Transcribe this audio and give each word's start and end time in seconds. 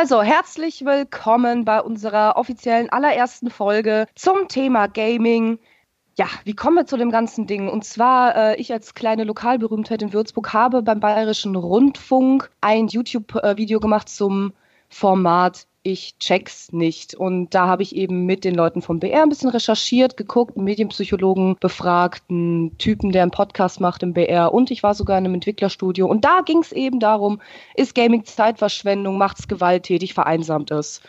Also, 0.00 0.22
herzlich 0.22 0.86
willkommen 0.86 1.66
bei 1.66 1.82
unserer 1.82 2.38
offiziellen 2.38 2.88
allerersten 2.88 3.50
Folge 3.50 4.06
zum 4.14 4.48
Thema 4.48 4.86
Gaming. 4.86 5.58
Ja, 6.16 6.24
wie 6.44 6.54
kommen 6.54 6.76
wir 6.76 6.86
zu 6.86 6.96
dem 6.96 7.10
ganzen 7.10 7.46
Ding? 7.46 7.68
Und 7.68 7.84
zwar, 7.84 8.34
äh, 8.34 8.56
ich 8.56 8.72
als 8.72 8.94
kleine 8.94 9.24
Lokalberühmtheit 9.24 10.00
in 10.00 10.14
Würzburg 10.14 10.54
habe 10.54 10.80
beim 10.80 11.00
Bayerischen 11.00 11.54
Rundfunk 11.54 12.50
ein 12.62 12.88
YouTube-Video 12.88 13.78
gemacht 13.78 14.08
zum 14.08 14.54
Format 14.88 15.66
ich 15.82 16.18
check's 16.18 16.72
nicht. 16.72 17.14
Und 17.14 17.54
da 17.54 17.66
habe 17.66 17.82
ich 17.82 17.96
eben 17.96 18.26
mit 18.26 18.44
den 18.44 18.54
Leuten 18.54 18.82
vom 18.82 19.00
BR 19.00 19.22
ein 19.22 19.28
bisschen 19.28 19.50
recherchiert, 19.50 20.16
geguckt, 20.16 20.56
einen 20.56 20.64
Medienpsychologen 20.64 21.56
befragt, 21.60 22.24
einen 22.28 22.76
Typen, 22.78 23.12
der 23.12 23.22
einen 23.22 23.30
Podcast 23.30 23.80
macht 23.80 24.02
im 24.02 24.12
BR 24.12 24.52
und 24.52 24.70
ich 24.70 24.82
war 24.82 24.94
sogar 24.94 25.18
in 25.18 25.24
einem 25.24 25.34
Entwicklerstudio. 25.34 26.06
Und 26.06 26.24
da 26.24 26.40
ging 26.44 26.58
es 26.58 26.72
eben 26.72 27.00
darum, 27.00 27.40
ist 27.74 27.94
Gaming 27.94 28.24
Zeitverschwendung, 28.24 29.16
macht's 29.16 29.48
gewalttätig, 29.48 30.14
vereinsamt 30.14 30.70
es. 30.70 31.00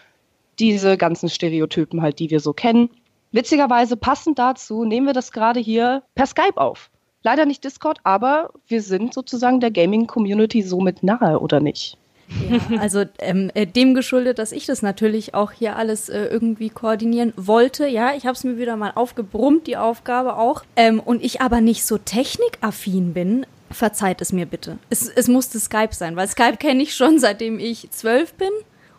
Diese 0.59 0.97
ganzen 0.97 1.29
Stereotypen 1.29 2.01
halt, 2.01 2.19
die 2.19 2.29
wir 2.29 2.39
so 2.39 2.53
kennen. 2.53 2.89
Witzigerweise 3.31 3.97
passend 3.97 4.39
dazu 4.39 4.83
nehmen 4.85 5.07
wir 5.07 5.13
das 5.13 5.31
gerade 5.31 5.59
hier 5.59 6.03
per 6.15 6.25
Skype 6.25 6.57
auf. 6.57 6.89
Leider 7.23 7.45
nicht 7.45 7.63
Discord, 7.63 7.99
aber 8.03 8.51
wir 8.67 8.81
sind 8.81 9.13
sozusagen 9.13 9.59
der 9.59 9.71
Gaming-Community 9.71 10.63
somit 10.63 11.03
nahe, 11.03 11.39
oder 11.39 11.59
nicht? 11.59 11.97
Also 12.79 13.05
ähm, 13.19 13.51
äh, 13.53 13.65
dem 13.65 13.93
geschuldet, 13.93 14.39
dass 14.39 14.51
ich 14.51 14.65
das 14.65 14.81
natürlich 14.81 15.33
auch 15.33 15.51
hier 15.51 15.75
alles 15.75 16.09
äh, 16.09 16.25
irgendwie 16.25 16.69
koordinieren 16.69 17.33
wollte. 17.35 17.87
Ja, 17.87 18.13
ich 18.15 18.25
habe 18.25 18.35
es 18.35 18.43
mir 18.43 18.57
wieder 18.57 18.75
mal 18.77 18.91
aufgebrummt, 18.95 19.67
die 19.67 19.77
Aufgabe 19.77 20.37
auch. 20.37 20.63
Ähm, 20.75 20.99
und 20.99 21.23
ich 21.23 21.41
aber 21.41 21.61
nicht 21.61 21.85
so 21.85 21.97
technikaffin 21.97 23.13
bin, 23.13 23.45
verzeiht 23.69 24.21
es 24.21 24.33
mir 24.33 24.45
bitte. 24.45 24.77
Es, 24.89 25.07
es 25.07 25.27
musste 25.27 25.59
Skype 25.59 25.93
sein, 25.93 26.15
weil 26.15 26.27
Skype 26.27 26.57
kenne 26.57 26.83
ich 26.83 26.95
schon 26.95 27.19
seitdem 27.19 27.59
ich 27.59 27.89
zwölf 27.91 28.33
bin. 28.33 28.51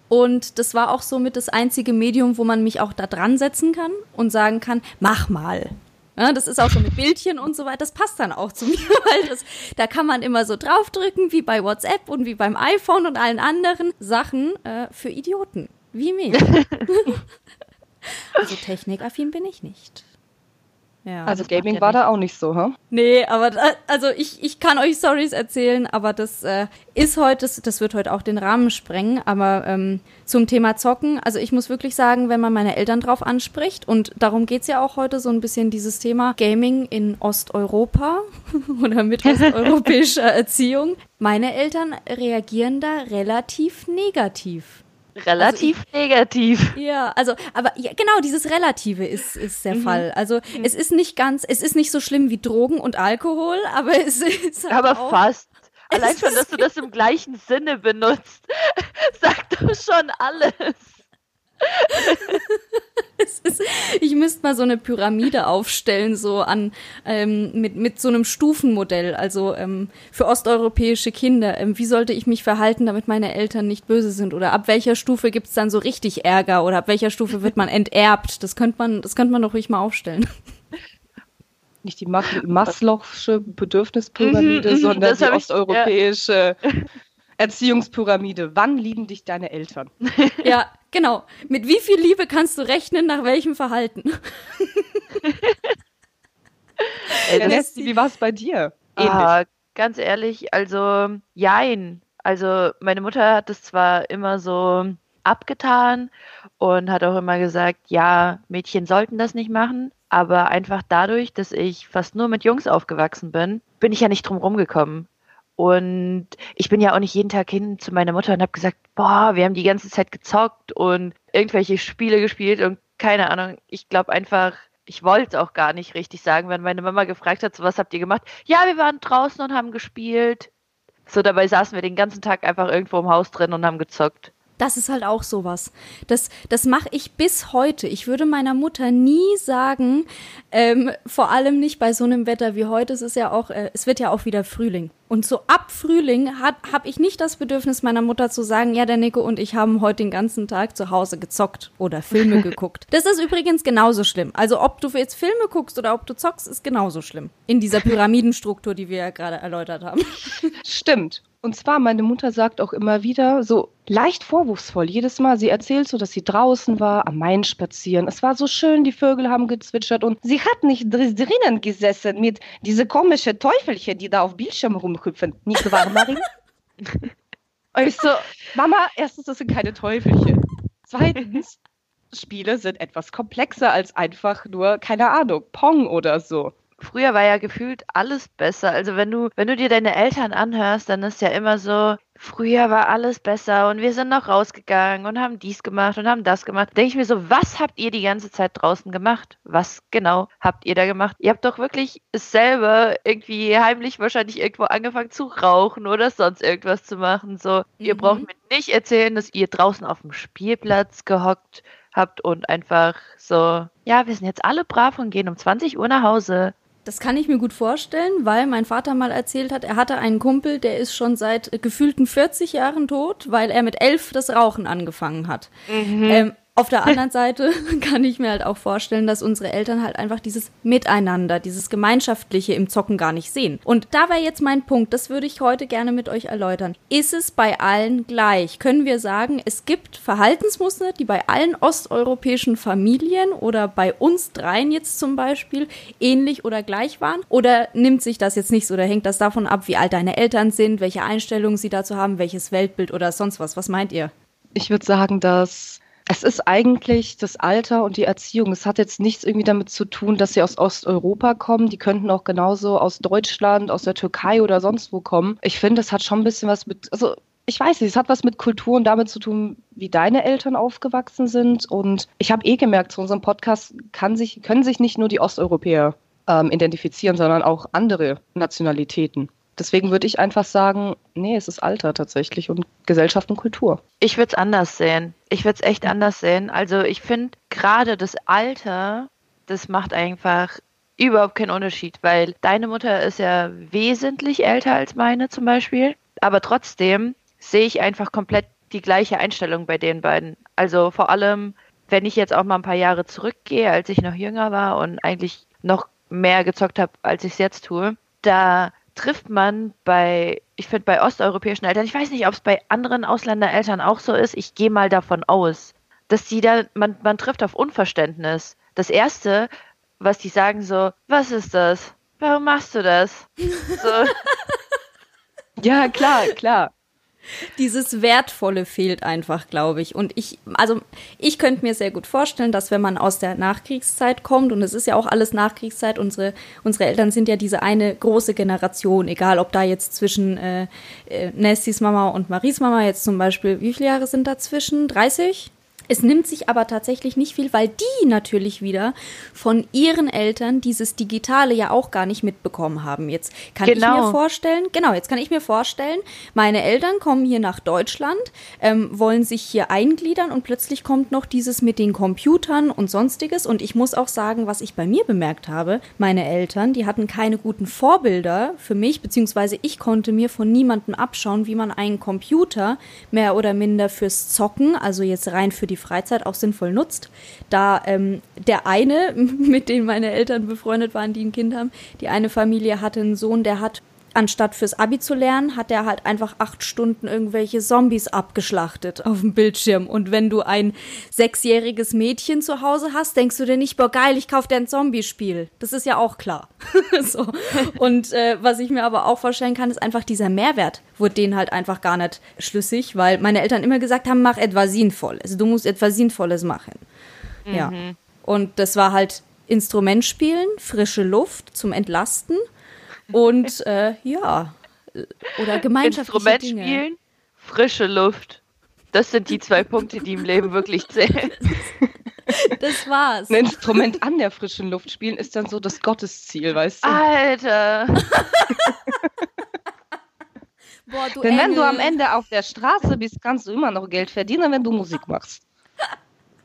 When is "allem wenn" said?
301.10-302.06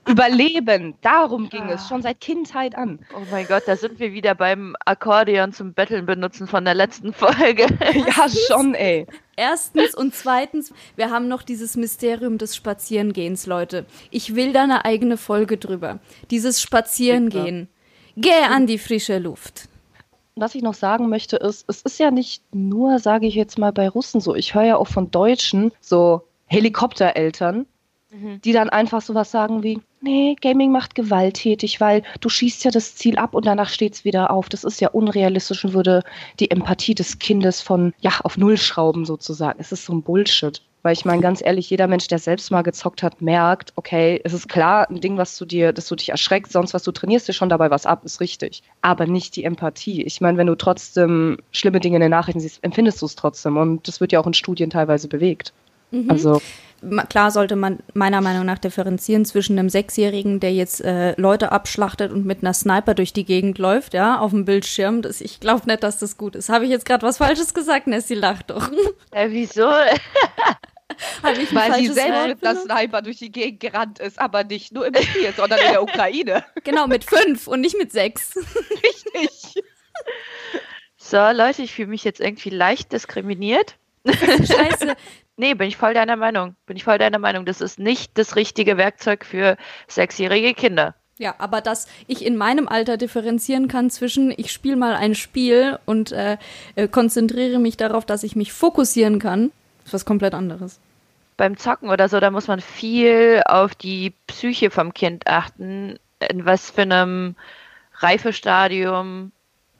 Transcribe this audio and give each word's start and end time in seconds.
Überleben, 0.07 0.95
darum 1.01 1.49
ging 1.49 1.69
es, 1.69 1.87
schon 1.87 2.01
seit 2.01 2.21
Kindheit 2.21 2.75
an. 2.75 2.99
Oh 3.15 3.21
mein 3.31 3.47
Gott, 3.47 3.63
da 3.65 3.75
sind 3.75 3.99
wir 3.99 4.13
wieder 4.13 4.35
beim 4.35 4.75
Akkordeon 4.85 5.53
zum 5.53 5.73
Betteln 5.73 6.05
benutzen 6.05 6.47
von 6.47 6.65
der 6.65 6.73
letzten 6.73 7.13
Folge. 7.13 7.67
ja, 7.93 8.27
schon, 8.47 8.73
ey. 8.73 9.05
Erstens 9.35 9.93
und 9.95 10.15
zweitens, 10.15 10.73
wir 10.95 11.11
haben 11.11 11.27
noch 11.27 11.43
dieses 11.43 11.75
Mysterium 11.75 12.37
des 12.37 12.55
Spazierengehens, 12.55 13.45
Leute. 13.45 13.85
Ich 14.09 14.35
will 14.35 14.53
da 14.53 14.63
eine 14.63 14.85
eigene 14.85 15.17
Folge 15.17 15.57
drüber. 15.57 15.99
Dieses 16.31 16.61
Spazierengehen. 16.61 17.69
Geh 18.15 18.43
an 18.49 18.65
die 18.65 18.79
frische 18.79 19.19
Luft 19.19 19.69
was 20.39 20.55
ich 20.55 20.61
noch 20.61 20.73
sagen 20.73 21.09
möchte, 21.09 21.37
ist, 21.37 21.65
es 21.67 21.81
ist 21.81 21.99
ja 21.99 22.11
nicht 22.11 22.43
nur, 22.53 22.99
sage 22.99 23.27
ich 23.27 23.35
jetzt 23.35 23.57
mal, 23.57 23.71
bei 23.71 23.89
Russen 23.89 24.21
so. 24.21 24.35
Ich 24.35 24.53
höre 24.53 24.63
ja 24.63 24.77
auch 24.77 24.87
von 24.87 25.11
Deutschen 25.11 25.71
so 25.81 26.21
Helikoptereltern, 26.45 27.65
mhm. 28.09 28.41
die 28.41 28.53
dann 28.53 28.69
einfach 28.69 29.01
sowas 29.01 29.31
sagen 29.31 29.63
wie, 29.63 29.79
nee, 30.01 30.35
Gaming 30.41 30.71
macht 30.71 30.95
gewalttätig, 30.95 31.81
weil 31.81 32.03
du 32.21 32.29
schießt 32.29 32.63
ja 32.63 32.71
das 32.71 32.95
Ziel 32.95 33.17
ab 33.17 33.33
und 33.33 33.45
danach 33.45 33.69
steht 33.69 33.93
es 33.93 34.05
wieder 34.05 34.31
auf. 34.31 34.49
Das 34.49 34.63
ist 34.63 34.81
ja 34.81 34.89
unrealistisch 34.89 35.65
und 35.65 35.73
würde 35.73 36.03
die 36.39 36.51
Empathie 36.51 36.95
des 36.95 37.19
Kindes 37.19 37.61
von, 37.61 37.93
ja, 37.99 38.11
auf 38.23 38.37
Null 38.37 38.57
schrauben 38.57 39.05
sozusagen. 39.05 39.59
Es 39.59 39.71
ist 39.71 39.85
so 39.85 39.93
ein 39.93 40.03
Bullshit. 40.03 40.61
Weil 40.83 40.93
ich 40.93 41.05
meine, 41.05 41.21
ganz 41.21 41.41
ehrlich, 41.43 41.69
jeder 41.69 41.87
Mensch, 41.87 42.07
der 42.07 42.19
selbst 42.19 42.49
mal 42.49 42.61
gezockt 42.61 43.03
hat, 43.03 43.21
merkt, 43.21 43.73
okay, 43.75 44.21
es 44.23 44.31
ist 44.31 44.47
klar, 44.47 44.89
ein 44.89 45.01
Ding, 45.01 45.17
was 45.17 45.37
du 45.37 45.43
dir, 45.43 45.73
dass 45.73 45.87
du 45.87 45.95
dich 45.95 46.09
erschreckst, 46.09 46.53
sonst 46.53 46.73
was 46.73 46.83
du 46.83 46.93
trainierst 46.93 47.27
dir 47.27 47.33
schon 47.33 47.49
dabei 47.49 47.69
was 47.71 47.85
ab, 47.85 48.05
ist 48.05 48.21
richtig. 48.21 48.63
Aber 48.81 49.05
nicht 49.05 49.35
die 49.35 49.43
Empathie. 49.43 50.03
Ich 50.03 50.21
meine, 50.21 50.37
wenn 50.37 50.47
du 50.47 50.55
trotzdem 50.55 51.39
schlimme 51.51 51.81
Dinge 51.81 51.97
in 51.97 52.01
den 52.01 52.11
Nachrichten 52.11 52.39
siehst, 52.39 52.63
empfindest 52.63 53.01
du 53.01 53.07
es 53.07 53.15
trotzdem. 53.15 53.57
Und 53.57 53.87
das 53.87 53.99
wird 53.99 54.11
ja 54.11 54.19
auch 54.19 54.27
in 54.27 54.33
Studien 54.33 54.69
teilweise 54.69 55.07
bewegt. 55.07 55.51
Mhm. 55.91 56.09
Also 56.09 56.41
klar 57.09 57.31
sollte 57.31 57.55
man 57.55 57.79
meiner 57.93 58.21
Meinung 58.21 58.45
nach 58.45 58.57
differenzieren 58.57 59.25
zwischen 59.25 59.57
einem 59.57 59.69
Sechsjährigen, 59.69 60.39
der 60.39 60.53
jetzt 60.53 60.81
äh, 60.81 61.19
Leute 61.19 61.51
abschlachtet 61.51 62.11
und 62.11 62.25
mit 62.25 62.39
einer 62.41 62.53
Sniper 62.53 62.93
durch 62.93 63.13
die 63.13 63.25
Gegend 63.25 63.57
läuft, 63.57 63.93
ja, 63.93 64.19
auf 64.19 64.31
dem 64.31 64.45
Bildschirm. 64.45 65.01
Das, 65.01 65.21
ich 65.21 65.39
glaube 65.39 65.67
nicht, 65.67 65.83
dass 65.83 65.99
das 65.99 66.17
gut 66.17 66.35
ist. 66.35 66.49
Habe 66.49 66.65
ich 66.65 66.71
jetzt 66.71 66.85
gerade 66.85 67.05
was 67.05 67.17
Falsches 67.17 67.53
gesagt? 67.53 67.87
Nessie 67.87 68.15
lacht 68.15 68.49
doch. 68.49 68.69
Äh, 69.11 69.29
wieso? 69.31 69.67
Habe 71.23 71.41
ich 71.41 71.53
Weil 71.53 71.73
sie 71.75 71.87
selbst 71.87 72.27
mit 72.27 72.45
einer 72.45 72.59
Sniper 72.59 73.01
durch 73.01 73.17
die 73.17 73.31
Gegend 73.31 73.59
gerannt 73.59 73.99
ist, 73.99 74.19
aber 74.19 74.43
nicht 74.43 74.71
nur 74.71 74.85
im 74.87 74.95
Spiel, 74.95 75.33
sondern 75.35 75.59
in 75.59 75.71
der 75.71 75.83
Ukraine. 75.83 76.43
Genau, 76.63 76.87
mit 76.87 77.05
fünf 77.05 77.47
und 77.47 77.61
nicht 77.61 77.77
mit 77.77 77.91
sechs. 77.91 78.35
Richtig. 78.35 79.63
So, 80.97 81.17
Leute, 81.31 81.61
ich 81.61 81.73
fühle 81.73 81.87
mich 81.87 82.03
jetzt 82.03 82.19
irgendwie 82.19 82.49
leicht 82.49 82.91
diskriminiert. 82.91 83.75
Scheiße, 84.05 84.95
Nee, 85.37 85.53
bin 85.53 85.67
ich 85.67 85.77
voll 85.77 85.93
deiner 85.93 86.15
Meinung. 86.15 86.55
Bin 86.65 86.75
ich 86.75 86.83
voll 86.83 86.97
deiner 86.97 87.19
Meinung. 87.19 87.45
Das 87.45 87.61
ist 87.61 87.77
nicht 87.77 88.17
das 88.17 88.35
richtige 88.35 88.75
Werkzeug 88.77 89.23
für 89.23 89.55
sechsjährige 89.87 90.55
Kinder. 90.55 90.95
Ja, 91.19 91.35
aber 91.37 91.61
dass 91.61 91.87
ich 92.07 92.25
in 92.25 92.37
meinem 92.37 92.67
Alter 92.67 92.97
differenzieren 92.97 93.67
kann 93.67 93.89
zwischen, 93.89 94.33
ich 94.35 94.51
spiele 94.51 94.75
mal 94.75 94.95
ein 94.95 95.15
Spiel 95.15 95.79
und 95.85 96.11
äh, 96.11 96.37
äh, 96.75 96.87
konzentriere 96.87 97.59
mich 97.59 97.77
darauf, 97.77 98.05
dass 98.05 98.23
ich 98.23 98.35
mich 98.35 98.53
fokussieren 98.53 99.19
kann, 99.19 99.51
ist 99.85 99.93
was 99.93 100.05
komplett 100.05 100.33
anderes. 100.33 100.79
Beim 101.37 101.57
Zocken 101.57 101.89
oder 101.89 102.09
so, 102.09 102.19
da 102.19 102.31
muss 102.31 102.47
man 102.47 102.61
viel 102.61 103.43
auf 103.45 103.75
die 103.75 104.13
Psyche 104.27 104.69
vom 104.69 104.93
Kind 104.93 105.27
achten, 105.27 105.99
in 106.29 106.45
was 106.45 106.71
für 106.71 106.81
einem 106.81 107.35
Reifestadium 107.95 109.31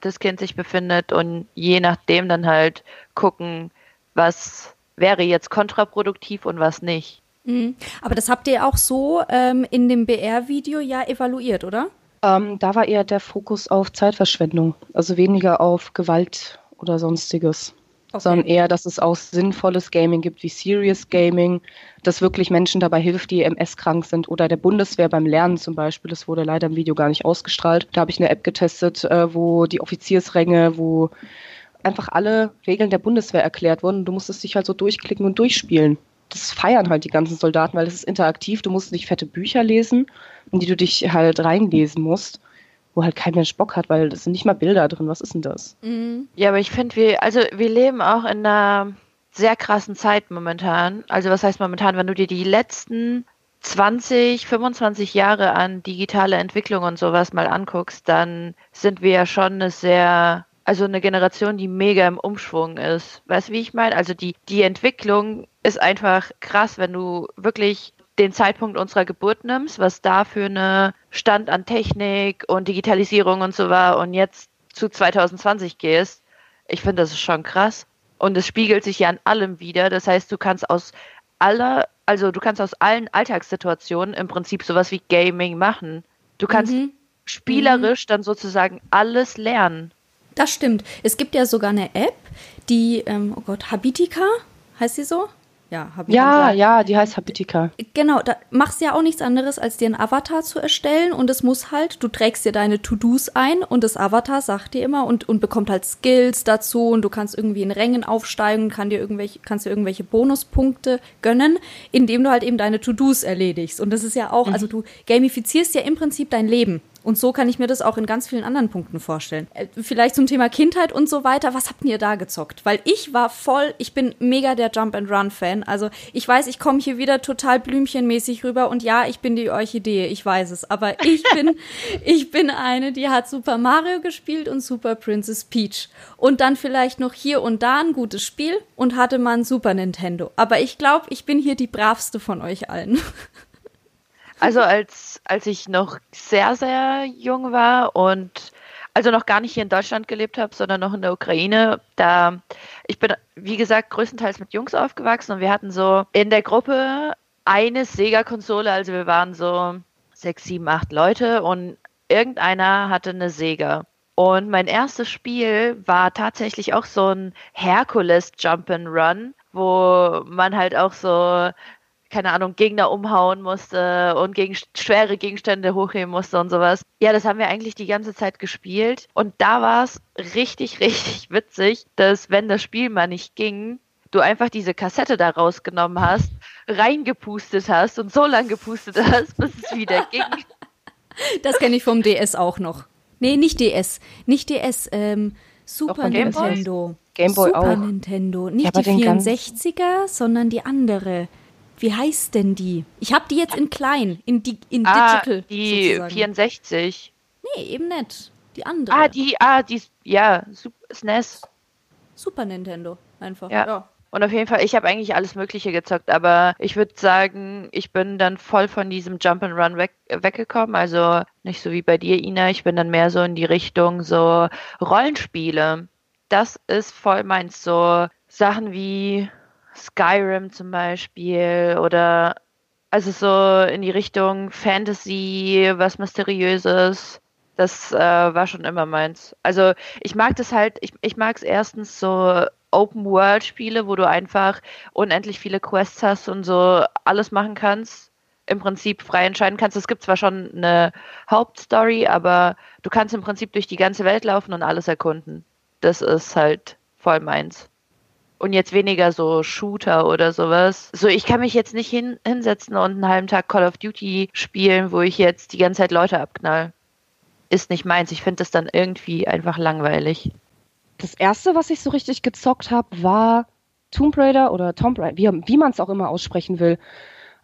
das 0.01 0.19
Kind 0.19 0.39
sich 0.39 0.55
befindet 0.55 1.11
und 1.11 1.47
je 1.55 1.79
nachdem 1.79 2.29
dann 2.29 2.45
halt 2.45 2.83
gucken, 3.15 3.71
was 4.13 4.75
wäre 4.97 5.23
jetzt 5.23 5.49
kontraproduktiv 5.49 6.45
und 6.45 6.59
was 6.59 6.81
nicht. 6.81 7.21
Mhm. 7.45 7.75
Aber 8.01 8.15
das 8.15 8.27
habt 8.27 8.47
ihr 8.47 8.65
auch 8.67 8.75
so 8.75 9.21
ähm, 9.29 9.65
in 9.69 9.87
dem 9.87 10.05
BR-Video 10.05 10.79
ja 10.79 11.07
evaluiert, 11.07 11.63
oder? 11.63 11.87
Ähm, 12.23 12.59
da 12.59 12.75
war 12.75 12.87
eher 12.87 13.03
der 13.03 13.19
Fokus 13.19 13.69
auf 13.69 13.93
Zeitverschwendung, 13.93 14.75
also 14.93 15.15
weniger 15.17 15.61
auf 15.61 15.93
Gewalt 15.93 16.59
oder 16.77 16.99
sonstiges. 16.99 17.73
Okay. 18.11 18.21
Sondern 18.21 18.45
eher, 18.45 18.67
dass 18.69 18.85
es 18.85 18.99
auch 18.99 19.17
sinnvolles 19.17 19.91
Gaming 19.91 20.21
gibt, 20.21 20.41
wie 20.41 20.47
Serious 20.47 21.09
Gaming, 21.09 21.61
das 22.03 22.21
wirklich 22.21 22.49
Menschen 22.49 22.79
dabei 22.79 23.01
hilft, 23.01 23.31
die 23.31 23.43
MS-krank 23.43 24.05
sind 24.05 24.29
oder 24.29 24.47
der 24.47 24.55
Bundeswehr 24.55 25.09
beim 25.09 25.25
Lernen 25.25 25.57
zum 25.57 25.75
Beispiel. 25.75 26.09
Das 26.09 26.25
wurde 26.25 26.43
leider 26.43 26.67
im 26.67 26.77
Video 26.77 26.95
gar 26.95 27.09
nicht 27.09 27.25
ausgestrahlt. 27.25 27.89
Da 27.91 28.01
habe 28.01 28.11
ich 28.11 28.19
eine 28.19 28.29
App 28.29 28.45
getestet, 28.45 29.03
äh, 29.03 29.33
wo 29.33 29.65
die 29.65 29.81
Offiziersränge, 29.81 30.77
wo 30.77 31.09
einfach 31.83 32.09
alle 32.09 32.51
Regeln 32.65 32.89
der 32.89 32.97
Bundeswehr 32.97 33.43
erklärt 33.43 33.83
wurden. 33.83 34.05
Du 34.05 34.11
musstest 34.11 34.43
dich 34.43 34.55
halt 34.55 34.65
so 34.65 34.73
durchklicken 34.73 35.25
und 35.25 35.39
durchspielen 35.39 35.97
das 36.29 36.51
feiern 36.51 36.89
halt 36.89 37.03
die 37.03 37.09
ganzen 37.09 37.37
Soldaten, 37.37 37.77
weil 37.77 37.87
es 37.87 37.93
ist 37.93 38.03
interaktiv. 38.03 38.61
Du 38.61 38.69
musst 38.69 38.91
nicht 38.91 39.07
fette 39.07 39.25
Bücher 39.25 39.63
lesen, 39.63 40.07
in 40.51 40.59
die 40.59 40.65
du 40.65 40.75
dich 40.75 41.11
halt 41.11 41.39
reinlesen 41.39 42.01
musst, 42.01 42.41
wo 42.93 43.03
halt 43.03 43.15
kein 43.15 43.35
Mensch 43.35 43.55
Bock 43.55 43.75
hat, 43.75 43.89
weil 43.89 44.09
das 44.09 44.23
sind 44.23 44.33
nicht 44.33 44.45
mal 44.45 44.53
Bilder 44.53 44.87
drin. 44.87 45.07
Was 45.07 45.21
ist 45.21 45.33
denn 45.33 45.41
das? 45.41 45.77
Mhm. 45.81 46.27
Ja, 46.35 46.49
aber 46.49 46.59
ich 46.59 46.71
finde, 46.71 46.95
wir, 46.95 47.23
also 47.23 47.41
wir 47.53 47.69
leben 47.69 48.01
auch 48.01 48.25
in 48.25 48.45
einer 48.45 48.93
sehr 49.31 49.55
krassen 49.55 49.95
Zeit 49.95 50.31
momentan. 50.31 51.03
Also 51.07 51.29
was 51.29 51.43
heißt 51.43 51.59
momentan, 51.59 51.95
wenn 51.95 52.07
du 52.07 52.15
dir 52.15 52.27
die 52.27 52.43
letzten 52.43 53.25
20, 53.61 54.47
25 54.47 55.13
Jahre 55.13 55.53
an 55.53 55.83
digitale 55.83 56.37
Entwicklung 56.37 56.83
und 56.83 56.99
sowas 56.99 57.33
mal 57.33 57.47
anguckst, 57.47 58.07
dann 58.07 58.55
sind 58.71 59.01
wir 59.01 59.11
ja 59.11 59.25
schon 59.25 59.53
eine 59.53 59.71
sehr 59.71 60.46
also 60.67 60.83
eine 60.83 60.99
Generation, 60.99 61.57
die 61.57 61.69
mega 61.69 62.05
im 62.05 62.19
Umschwung 62.19 62.75
ist. 62.75 63.21
Weißt 63.25 63.47
du, 63.47 63.53
wie 63.53 63.61
ich 63.61 63.73
meine? 63.73 63.95
Also 63.95 64.13
die, 64.13 64.35
die 64.49 64.63
Entwicklung 64.63 65.47
ist 65.63 65.81
einfach 65.81 66.29
krass, 66.41 66.77
wenn 66.77 66.91
du 66.91 67.29
wirklich 67.37 67.93
den 68.19 68.33
Zeitpunkt 68.33 68.77
unserer 68.77 69.05
Geburt 69.05 69.45
nimmst, 69.45 69.79
was 69.79 70.01
da 70.01 70.25
für 70.25 70.43
eine 70.43 70.93
Stand 71.09 71.49
an 71.49 71.65
Technik 71.65 72.43
und 72.49 72.67
Digitalisierung 72.67 73.39
und 73.39 73.55
so 73.55 73.69
war 73.69 73.97
und 73.97 74.13
jetzt 74.13 74.49
zu 74.73 74.89
2020 74.89 75.77
gehst. 75.77 76.21
Ich 76.67 76.81
finde, 76.81 77.01
das 77.01 77.11
ist 77.11 77.21
schon 77.21 77.43
krass. 77.43 77.87
Und 78.17 78.35
es 78.35 78.45
spiegelt 78.45 78.83
sich 78.83 78.99
ja 78.99 79.07
an 79.07 79.19
allem 79.23 79.61
wieder. 79.61 79.89
Das 79.89 80.05
heißt, 80.05 80.29
du 80.29 80.37
kannst 80.37 80.69
aus 80.69 80.91
aller, 81.39 81.87
also 82.05 82.31
du 82.31 82.41
kannst 82.41 82.59
aus 82.59 82.73
allen 82.73 83.07
Alltagssituationen 83.13 84.13
im 84.13 84.27
Prinzip 84.27 84.63
sowas 84.63 84.91
wie 84.91 85.01
Gaming 85.07 85.57
machen. 85.57 86.03
Du 86.39 86.47
kannst 86.47 86.73
mhm. 86.73 86.91
spielerisch 87.23 88.03
mhm. 88.03 88.07
dann 88.09 88.23
sozusagen 88.23 88.81
alles 88.91 89.37
lernen. 89.37 89.93
Das 90.37 90.51
stimmt. 90.51 90.83
Es 91.01 91.17
gibt 91.17 91.33
ja 91.33 91.47
sogar 91.47 91.71
eine 91.71 91.95
App, 91.95 92.13
die, 92.69 92.99
ähm, 93.07 93.33
oh 93.35 93.41
Gott, 93.41 93.71
Habitica, 93.71 94.23
heißt 94.79 94.95
sie 94.95 95.03
so? 95.03 95.27
Ja, 95.71 95.91
Habitica. 95.97 96.51
Ja, 96.51 96.51
ja, 96.51 96.83
die 96.83 96.95
heißt 96.95 97.17
Habitica. 97.17 97.71
Genau, 97.95 98.21
da 98.21 98.37
machst 98.51 98.79
du 98.79 98.85
ja 98.85 98.93
auch 98.93 99.01
nichts 99.01 99.21
anderes, 99.21 99.57
als 99.57 99.77
dir 99.77 99.87
einen 99.87 99.95
Avatar 99.95 100.43
zu 100.43 100.59
erstellen 100.59 101.11
und 101.11 101.29
es 101.29 101.41
muss 101.41 101.71
halt, 101.71 102.01
du 102.03 102.07
trägst 102.07 102.45
dir 102.45 102.51
deine 102.51 102.81
To-Dos 102.81 103.29
ein 103.29 103.63
und 103.63 103.83
das 103.83 103.97
Avatar 103.97 104.41
sagt 104.41 104.75
dir 104.75 104.85
immer 104.85 105.05
und, 105.07 105.27
und 105.27 105.41
bekommt 105.41 105.71
halt 105.71 105.83
Skills 105.83 106.43
dazu 106.43 106.89
und 106.89 107.01
du 107.01 107.09
kannst 107.09 107.35
irgendwie 107.35 107.63
in 107.63 107.71
Rängen 107.71 108.03
aufsteigen, 108.03 108.69
kann 108.69 108.91
dir 108.91 108.99
irgendwelche, 108.99 109.39
kannst 109.39 109.65
dir 109.65 109.71
irgendwelche 109.71 110.03
Bonuspunkte 110.03 111.01
gönnen, 111.23 111.57
indem 111.91 112.23
du 112.23 112.29
halt 112.29 112.43
eben 112.43 112.59
deine 112.59 112.79
To-Dos 112.79 113.23
erledigst. 113.23 113.81
Und 113.81 113.89
das 113.89 114.03
ist 114.03 114.15
ja 114.15 114.31
auch, 114.31 114.47
mhm. 114.47 114.53
also 114.53 114.67
du 114.67 114.83
gamifizierst 115.07 115.73
ja 115.73 115.81
im 115.81 115.95
Prinzip 115.95 116.29
dein 116.29 116.47
Leben. 116.47 116.81
Und 117.07 117.17
so 117.17 117.31
kann 117.31 117.47
ich 117.47 117.57
mir 117.57 117.67
das 117.67 117.81
auch 117.81 117.97
in 117.97 118.05
ganz 118.05 118.27
vielen 118.27 118.43
anderen 118.43 118.67
Punkten 118.67 118.99
vorstellen. 118.99 119.47
Äh, 119.53 119.67
vielleicht 119.81 120.13
zum 120.13 120.25
Thema 120.25 120.49
Kindheit 120.49 120.91
und 120.91 121.07
so 121.07 121.23
weiter. 121.23 121.53
Was 121.53 121.69
habt 121.69 121.85
ihr 121.85 121.97
da 121.97 122.15
gezockt? 122.15 122.65
Weil 122.65 122.81
ich 122.83 123.13
war 123.13 123.29
voll, 123.29 123.73
ich 123.77 123.93
bin 123.93 124.13
mega 124.19 124.55
der 124.55 124.69
Jump 124.75 124.93
and 124.93 125.09
Run 125.09 125.31
Fan. 125.31 125.63
Also 125.63 125.89
ich 126.11 126.27
weiß, 126.27 126.47
ich 126.47 126.59
komme 126.59 126.81
hier 126.81 126.97
wieder 126.97 127.21
total 127.21 127.61
blümchenmäßig 127.61 128.43
rüber 128.43 128.69
und 128.69 128.83
ja, 128.83 129.07
ich 129.07 129.19
bin 129.19 129.37
die 129.37 129.49
Orchidee, 129.49 130.07
ich 130.07 130.25
weiß 130.25 130.51
es. 130.51 130.69
Aber 130.69 131.01
ich 131.05 131.23
bin, 131.33 131.55
ich 132.03 132.29
bin 132.29 132.49
eine, 132.49 132.91
die 132.91 133.07
hat 133.07 133.29
Super 133.29 133.57
Mario 133.57 134.01
gespielt 134.01 134.49
und 134.49 134.59
Super 134.59 134.95
Princess 134.95 135.45
Peach. 135.45 135.87
Und 136.17 136.41
dann 136.41 136.57
vielleicht 136.57 136.99
noch 136.99 137.13
hier 137.13 137.41
und 137.41 137.63
da 137.63 137.79
ein 137.79 137.93
gutes 137.93 138.21
Spiel 138.21 138.55
und 138.75 138.97
hatte 138.97 139.17
mal 139.17 139.37
ein 139.37 139.43
Super 139.45 139.73
Nintendo. 139.73 140.31
Aber 140.35 140.59
ich 140.59 140.77
glaube, 140.77 141.05
ich 141.07 141.23
bin 141.23 141.39
hier 141.39 141.55
die 141.55 141.67
bravste 141.67 142.19
von 142.19 142.41
euch 142.41 142.69
allen. 142.69 142.99
Also 144.39 144.61
als, 144.61 145.21
als 145.25 145.47
ich 145.47 145.67
noch 145.67 145.99
sehr, 146.11 146.55
sehr 146.55 147.05
jung 147.05 147.51
war 147.51 147.95
und 147.95 148.51
also 148.93 149.11
noch 149.11 149.25
gar 149.25 149.41
nicht 149.41 149.53
hier 149.53 149.63
in 149.63 149.69
Deutschland 149.69 150.07
gelebt 150.07 150.37
habe, 150.37 150.55
sondern 150.55 150.79
noch 150.79 150.93
in 150.93 151.01
der 151.01 151.13
Ukraine, 151.13 151.81
da 151.95 152.41
ich 152.87 152.97
bin, 152.97 153.13
wie 153.35 153.57
gesagt, 153.57 153.91
größtenteils 153.91 154.39
mit 154.39 154.53
Jungs 154.53 154.73
aufgewachsen 154.73 155.33
und 155.33 155.39
wir 155.39 155.51
hatten 155.51 155.71
so 155.71 156.05
in 156.13 156.29
der 156.29 156.41
Gruppe 156.41 157.13
eine 157.45 157.85
Sega-Konsole, 157.85 158.71
also 158.71 158.93
wir 158.93 159.05
waren 159.05 159.33
so 159.33 159.75
sechs, 160.13 160.45
sieben, 160.45 160.67
acht 160.67 160.91
Leute 160.91 161.43
und 161.43 161.77
irgendeiner 162.07 162.89
hatte 162.89 163.11
eine 163.11 163.29
Sega. 163.29 163.85
Und 164.15 164.49
mein 164.49 164.65
erstes 164.65 165.09
Spiel 165.09 165.81
war 165.85 166.11
tatsächlich 166.11 166.73
auch 166.73 166.85
so 166.85 167.13
ein 167.13 167.33
Hercules 167.53 168.31
Jump 168.39 168.69
and 168.71 168.87
Run, 168.87 169.35
wo 169.53 170.23
man 170.25 170.57
halt 170.57 170.75
auch 170.75 170.93
so 170.93 171.51
keine 172.09 172.31
Ahnung, 172.31 172.55
Gegner 172.55 172.91
umhauen 172.91 173.41
musste 173.41 174.15
und 174.15 174.35
gegen 174.35 174.55
schwere 174.75 175.17
Gegenstände 175.17 175.73
hochheben 175.73 176.09
musste 176.09 176.39
und 176.39 176.49
sowas. 176.49 176.81
Ja, 176.99 177.13
das 177.13 177.25
haben 177.25 177.39
wir 177.39 177.47
eigentlich 177.47 177.75
die 177.75 177.85
ganze 177.85 178.13
Zeit 178.13 178.39
gespielt. 178.39 179.07
Und 179.13 179.33
da 179.37 179.61
war 179.61 179.83
es 179.83 180.01
richtig, 180.33 180.79
richtig 180.79 181.29
witzig, 181.29 181.85
dass 181.95 182.29
wenn 182.29 182.47
das 182.47 182.61
Spiel 182.61 182.89
mal 182.89 183.07
nicht 183.07 183.35
ging, 183.35 183.79
du 184.11 184.19
einfach 184.19 184.49
diese 184.49 184.73
Kassette 184.73 185.17
da 185.17 185.29
rausgenommen 185.29 185.99
hast, 186.01 186.31
reingepustet 186.67 187.69
hast 187.69 187.99
und 187.99 188.11
so 188.11 188.25
lange 188.25 188.47
gepustet 188.47 188.97
hast, 188.97 189.35
bis 189.37 189.51
es 189.63 189.75
wieder 189.75 190.07
ging. 190.11 190.23
Das 191.43 191.57
kenne 191.57 191.75
ich 191.75 191.83
vom 191.83 192.01
DS 192.01 192.35
auch 192.35 192.59
noch. 192.59 192.85
Nee, 193.19 193.37
nicht 193.37 193.59
DS. 193.59 193.99
Nicht 194.25 194.49
DS, 194.49 194.87
ähm, 194.91 195.35
Super 195.65 196.09
Nintendo. 196.09 196.95
Gameboy 197.13 197.47
Super 197.47 197.59
auch. 197.59 197.75
Nintendo. 197.75 198.49
Nicht 198.49 198.75
ja, 198.75 198.81
die 198.81 198.89
64er, 198.89 200.07
sondern 200.07 200.49
die 200.49 200.65
andere. 200.65 201.27
Wie 201.79 201.93
heißt 201.93 202.33
denn 202.33 202.55
die? 202.55 202.85
Ich 202.99 203.13
habe 203.13 203.25
die 203.29 203.37
jetzt 203.37 203.55
in 203.55 203.69
klein, 203.69 204.21
in, 204.25 204.41
di 204.41 204.59
in 204.69 204.85
ah, 204.85 205.19
Digital. 205.19 205.41
Die 205.43 205.89
sozusagen. 205.89 206.13
64. 206.13 207.13
Nee, 207.55 207.63
eben 207.63 207.87
nicht. 207.87 208.31
Die 208.55 208.65
andere. 208.65 208.95
Ah, 208.95 209.07
die, 209.07 209.35
ah, 209.39 209.61
die, 209.61 209.81
ja, 210.03 210.43
SNES. 210.91 211.41
Super 212.15 212.45
Nintendo, 212.45 212.97
einfach. 213.19 213.51
Ja. 213.51 213.67
ja. 213.67 213.89
Und 214.09 214.23
auf 214.23 214.31
jeden 214.31 214.47
Fall, 214.47 214.63
ich 214.63 214.73
habe 214.73 214.87
eigentlich 214.87 215.15
alles 215.15 215.35
Mögliche 215.35 215.71
gezockt, 215.71 216.09
aber 216.09 216.55
ich 216.59 216.75
würde 216.75 216.93
sagen, 216.95 217.67
ich 217.71 217.91
bin 217.91 218.17
dann 218.17 218.37
voll 218.37 218.67
von 218.67 218.89
diesem 218.89 219.17
Jump 219.19 219.43
and 219.43 219.53
Run 219.53 219.77
weg, 219.77 219.91
weggekommen. 220.09 220.75
Also 220.75 221.21
nicht 221.43 221.61
so 221.61 221.71
wie 221.71 221.81
bei 221.81 221.97
dir, 221.97 222.17
Ina. 222.17 222.49
Ich 222.49 222.63
bin 222.63 222.75
dann 222.75 222.89
mehr 222.89 223.09
so 223.09 223.21
in 223.21 223.35
die 223.35 223.45
Richtung 223.45 224.01
so 224.01 224.47
Rollenspiele. 224.81 225.87
Das 226.29 226.59
ist 226.67 226.91
voll 226.91 227.23
meins. 227.23 227.63
So 227.63 228.07
Sachen 228.27 228.71
wie 228.71 229.29
Skyrim 229.77 230.51
zum 230.51 230.71
Beispiel 230.71 231.77
oder 231.79 232.35
also 232.91 233.11
so 233.11 233.71
in 233.71 233.81
die 233.81 233.91
Richtung 233.91 234.51
Fantasy, 234.51 235.71
was 235.75 235.99
Mysteriöses. 235.99 237.21
Das 237.55 237.91
äh, 237.91 237.97
war 237.97 238.47
schon 238.47 238.63
immer 238.65 238.85
meins. 238.85 239.35
Also 239.43 239.73
ich 240.01 240.15
mag 240.15 240.35
das 240.35 240.51
halt, 240.51 240.77
ich, 240.81 240.93
ich 241.01 241.17
mag 241.17 241.35
es 241.37 241.43
erstens 241.43 241.99
so 241.99 242.45
Open-World-Spiele, 242.71 243.87
wo 243.87 243.95
du 243.95 244.07
einfach 244.07 244.61
unendlich 244.93 245.39
viele 245.39 245.59
Quests 245.59 246.03
hast 246.03 246.29
und 246.29 246.43
so 246.43 246.83
alles 247.03 247.31
machen 247.31 247.55
kannst. 247.55 248.11
Im 248.45 248.59
Prinzip 248.59 249.01
frei 249.01 249.25
entscheiden 249.25 249.57
kannst. 249.57 249.75
Es 249.75 249.87
gibt 249.87 250.03
zwar 250.03 250.15
schon 250.15 250.51
eine 250.55 250.93
Hauptstory, 251.29 252.07
aber 252.07 252.55
du 252.83 252.89
kannst 252.89 253.13
im 253.13 253.21
Prinzip 253.21 253.51
durch 253.53 253.67
die 253.67 253.75
ganze 253.75 254.05
Welt 254.05 254.23
laufen 254.23 254.53
und 254.53 254.63
alles 254.63 254.87
erkunden. 254.87 255.43
Das 255.81 256.01
ist 256.01 256.35
halt 256.35 256.77
voll 256.97 257.19
meins 257.19 257.69
und 258.39 258.53
jetzt 258.53 258.73
weniger 258.73 259.11
so 259.11 259.43
Shooter 259.43 260.07
oder 260.07 260.31
sowas. 260.31 260.89
So, 260.93 261.07
ich 261.07 261.25
kann 261.25 261.39
mich 261.39 261.53
jetzt 261.53 261.73
nicht 261.73 261.89
hin, 261.89 262.19
hinsetzen 262.25 262.75
und 262.75 262.91
einen 262.91 263.07
halben 263.07 263.27
Tag 263.27 263.47
Call 263.47 263.65
of 263.65 263.77
Duty 263.77 264.29
spielen, 264.33 264.91
wo 264.91 265.01
ich 265.01 265.17
jetzt 265.17 265.53
die 265.53 265.57
ganze 265.57 265.81
Zeit 265.81 265.91
Leute 265.91 266.19
abknall. 266.19 266.73
Ist 267.49 267.69
nicht 267.69 267.85
meins. 267.85 268.11
Ich 268.11 268.21
finde 268.21 268.37
das 268.37 268.51
dann 268.51 268.69
irgendwie 268.71 269.27
einfach 269.27 269.57
langweilig. 269.57 270.31
Das 270.97 271.13
erste, 271.13 271.55
was 271.55 271.69
ich 271.69 271.79
so 271.79 271.89
richtig 271.89 272.21
gezockt 272.21 272.71
habe, 272.71 273.01
war 273.01 273.47
Tomb 273.91 274.17
Raider 274.17 274.51
oder 274.51 274.75
Tomb 274.75 274.99
Raider, 274.99 275.17
wie, 275.17 275.29
wie 275.47 275.57
man 275.57 275.71
es 275.71 275.79
auch 275.79 275.89
immer 275.89 276.09
aussprechen 276.09 276.59
will, 276.59 276.77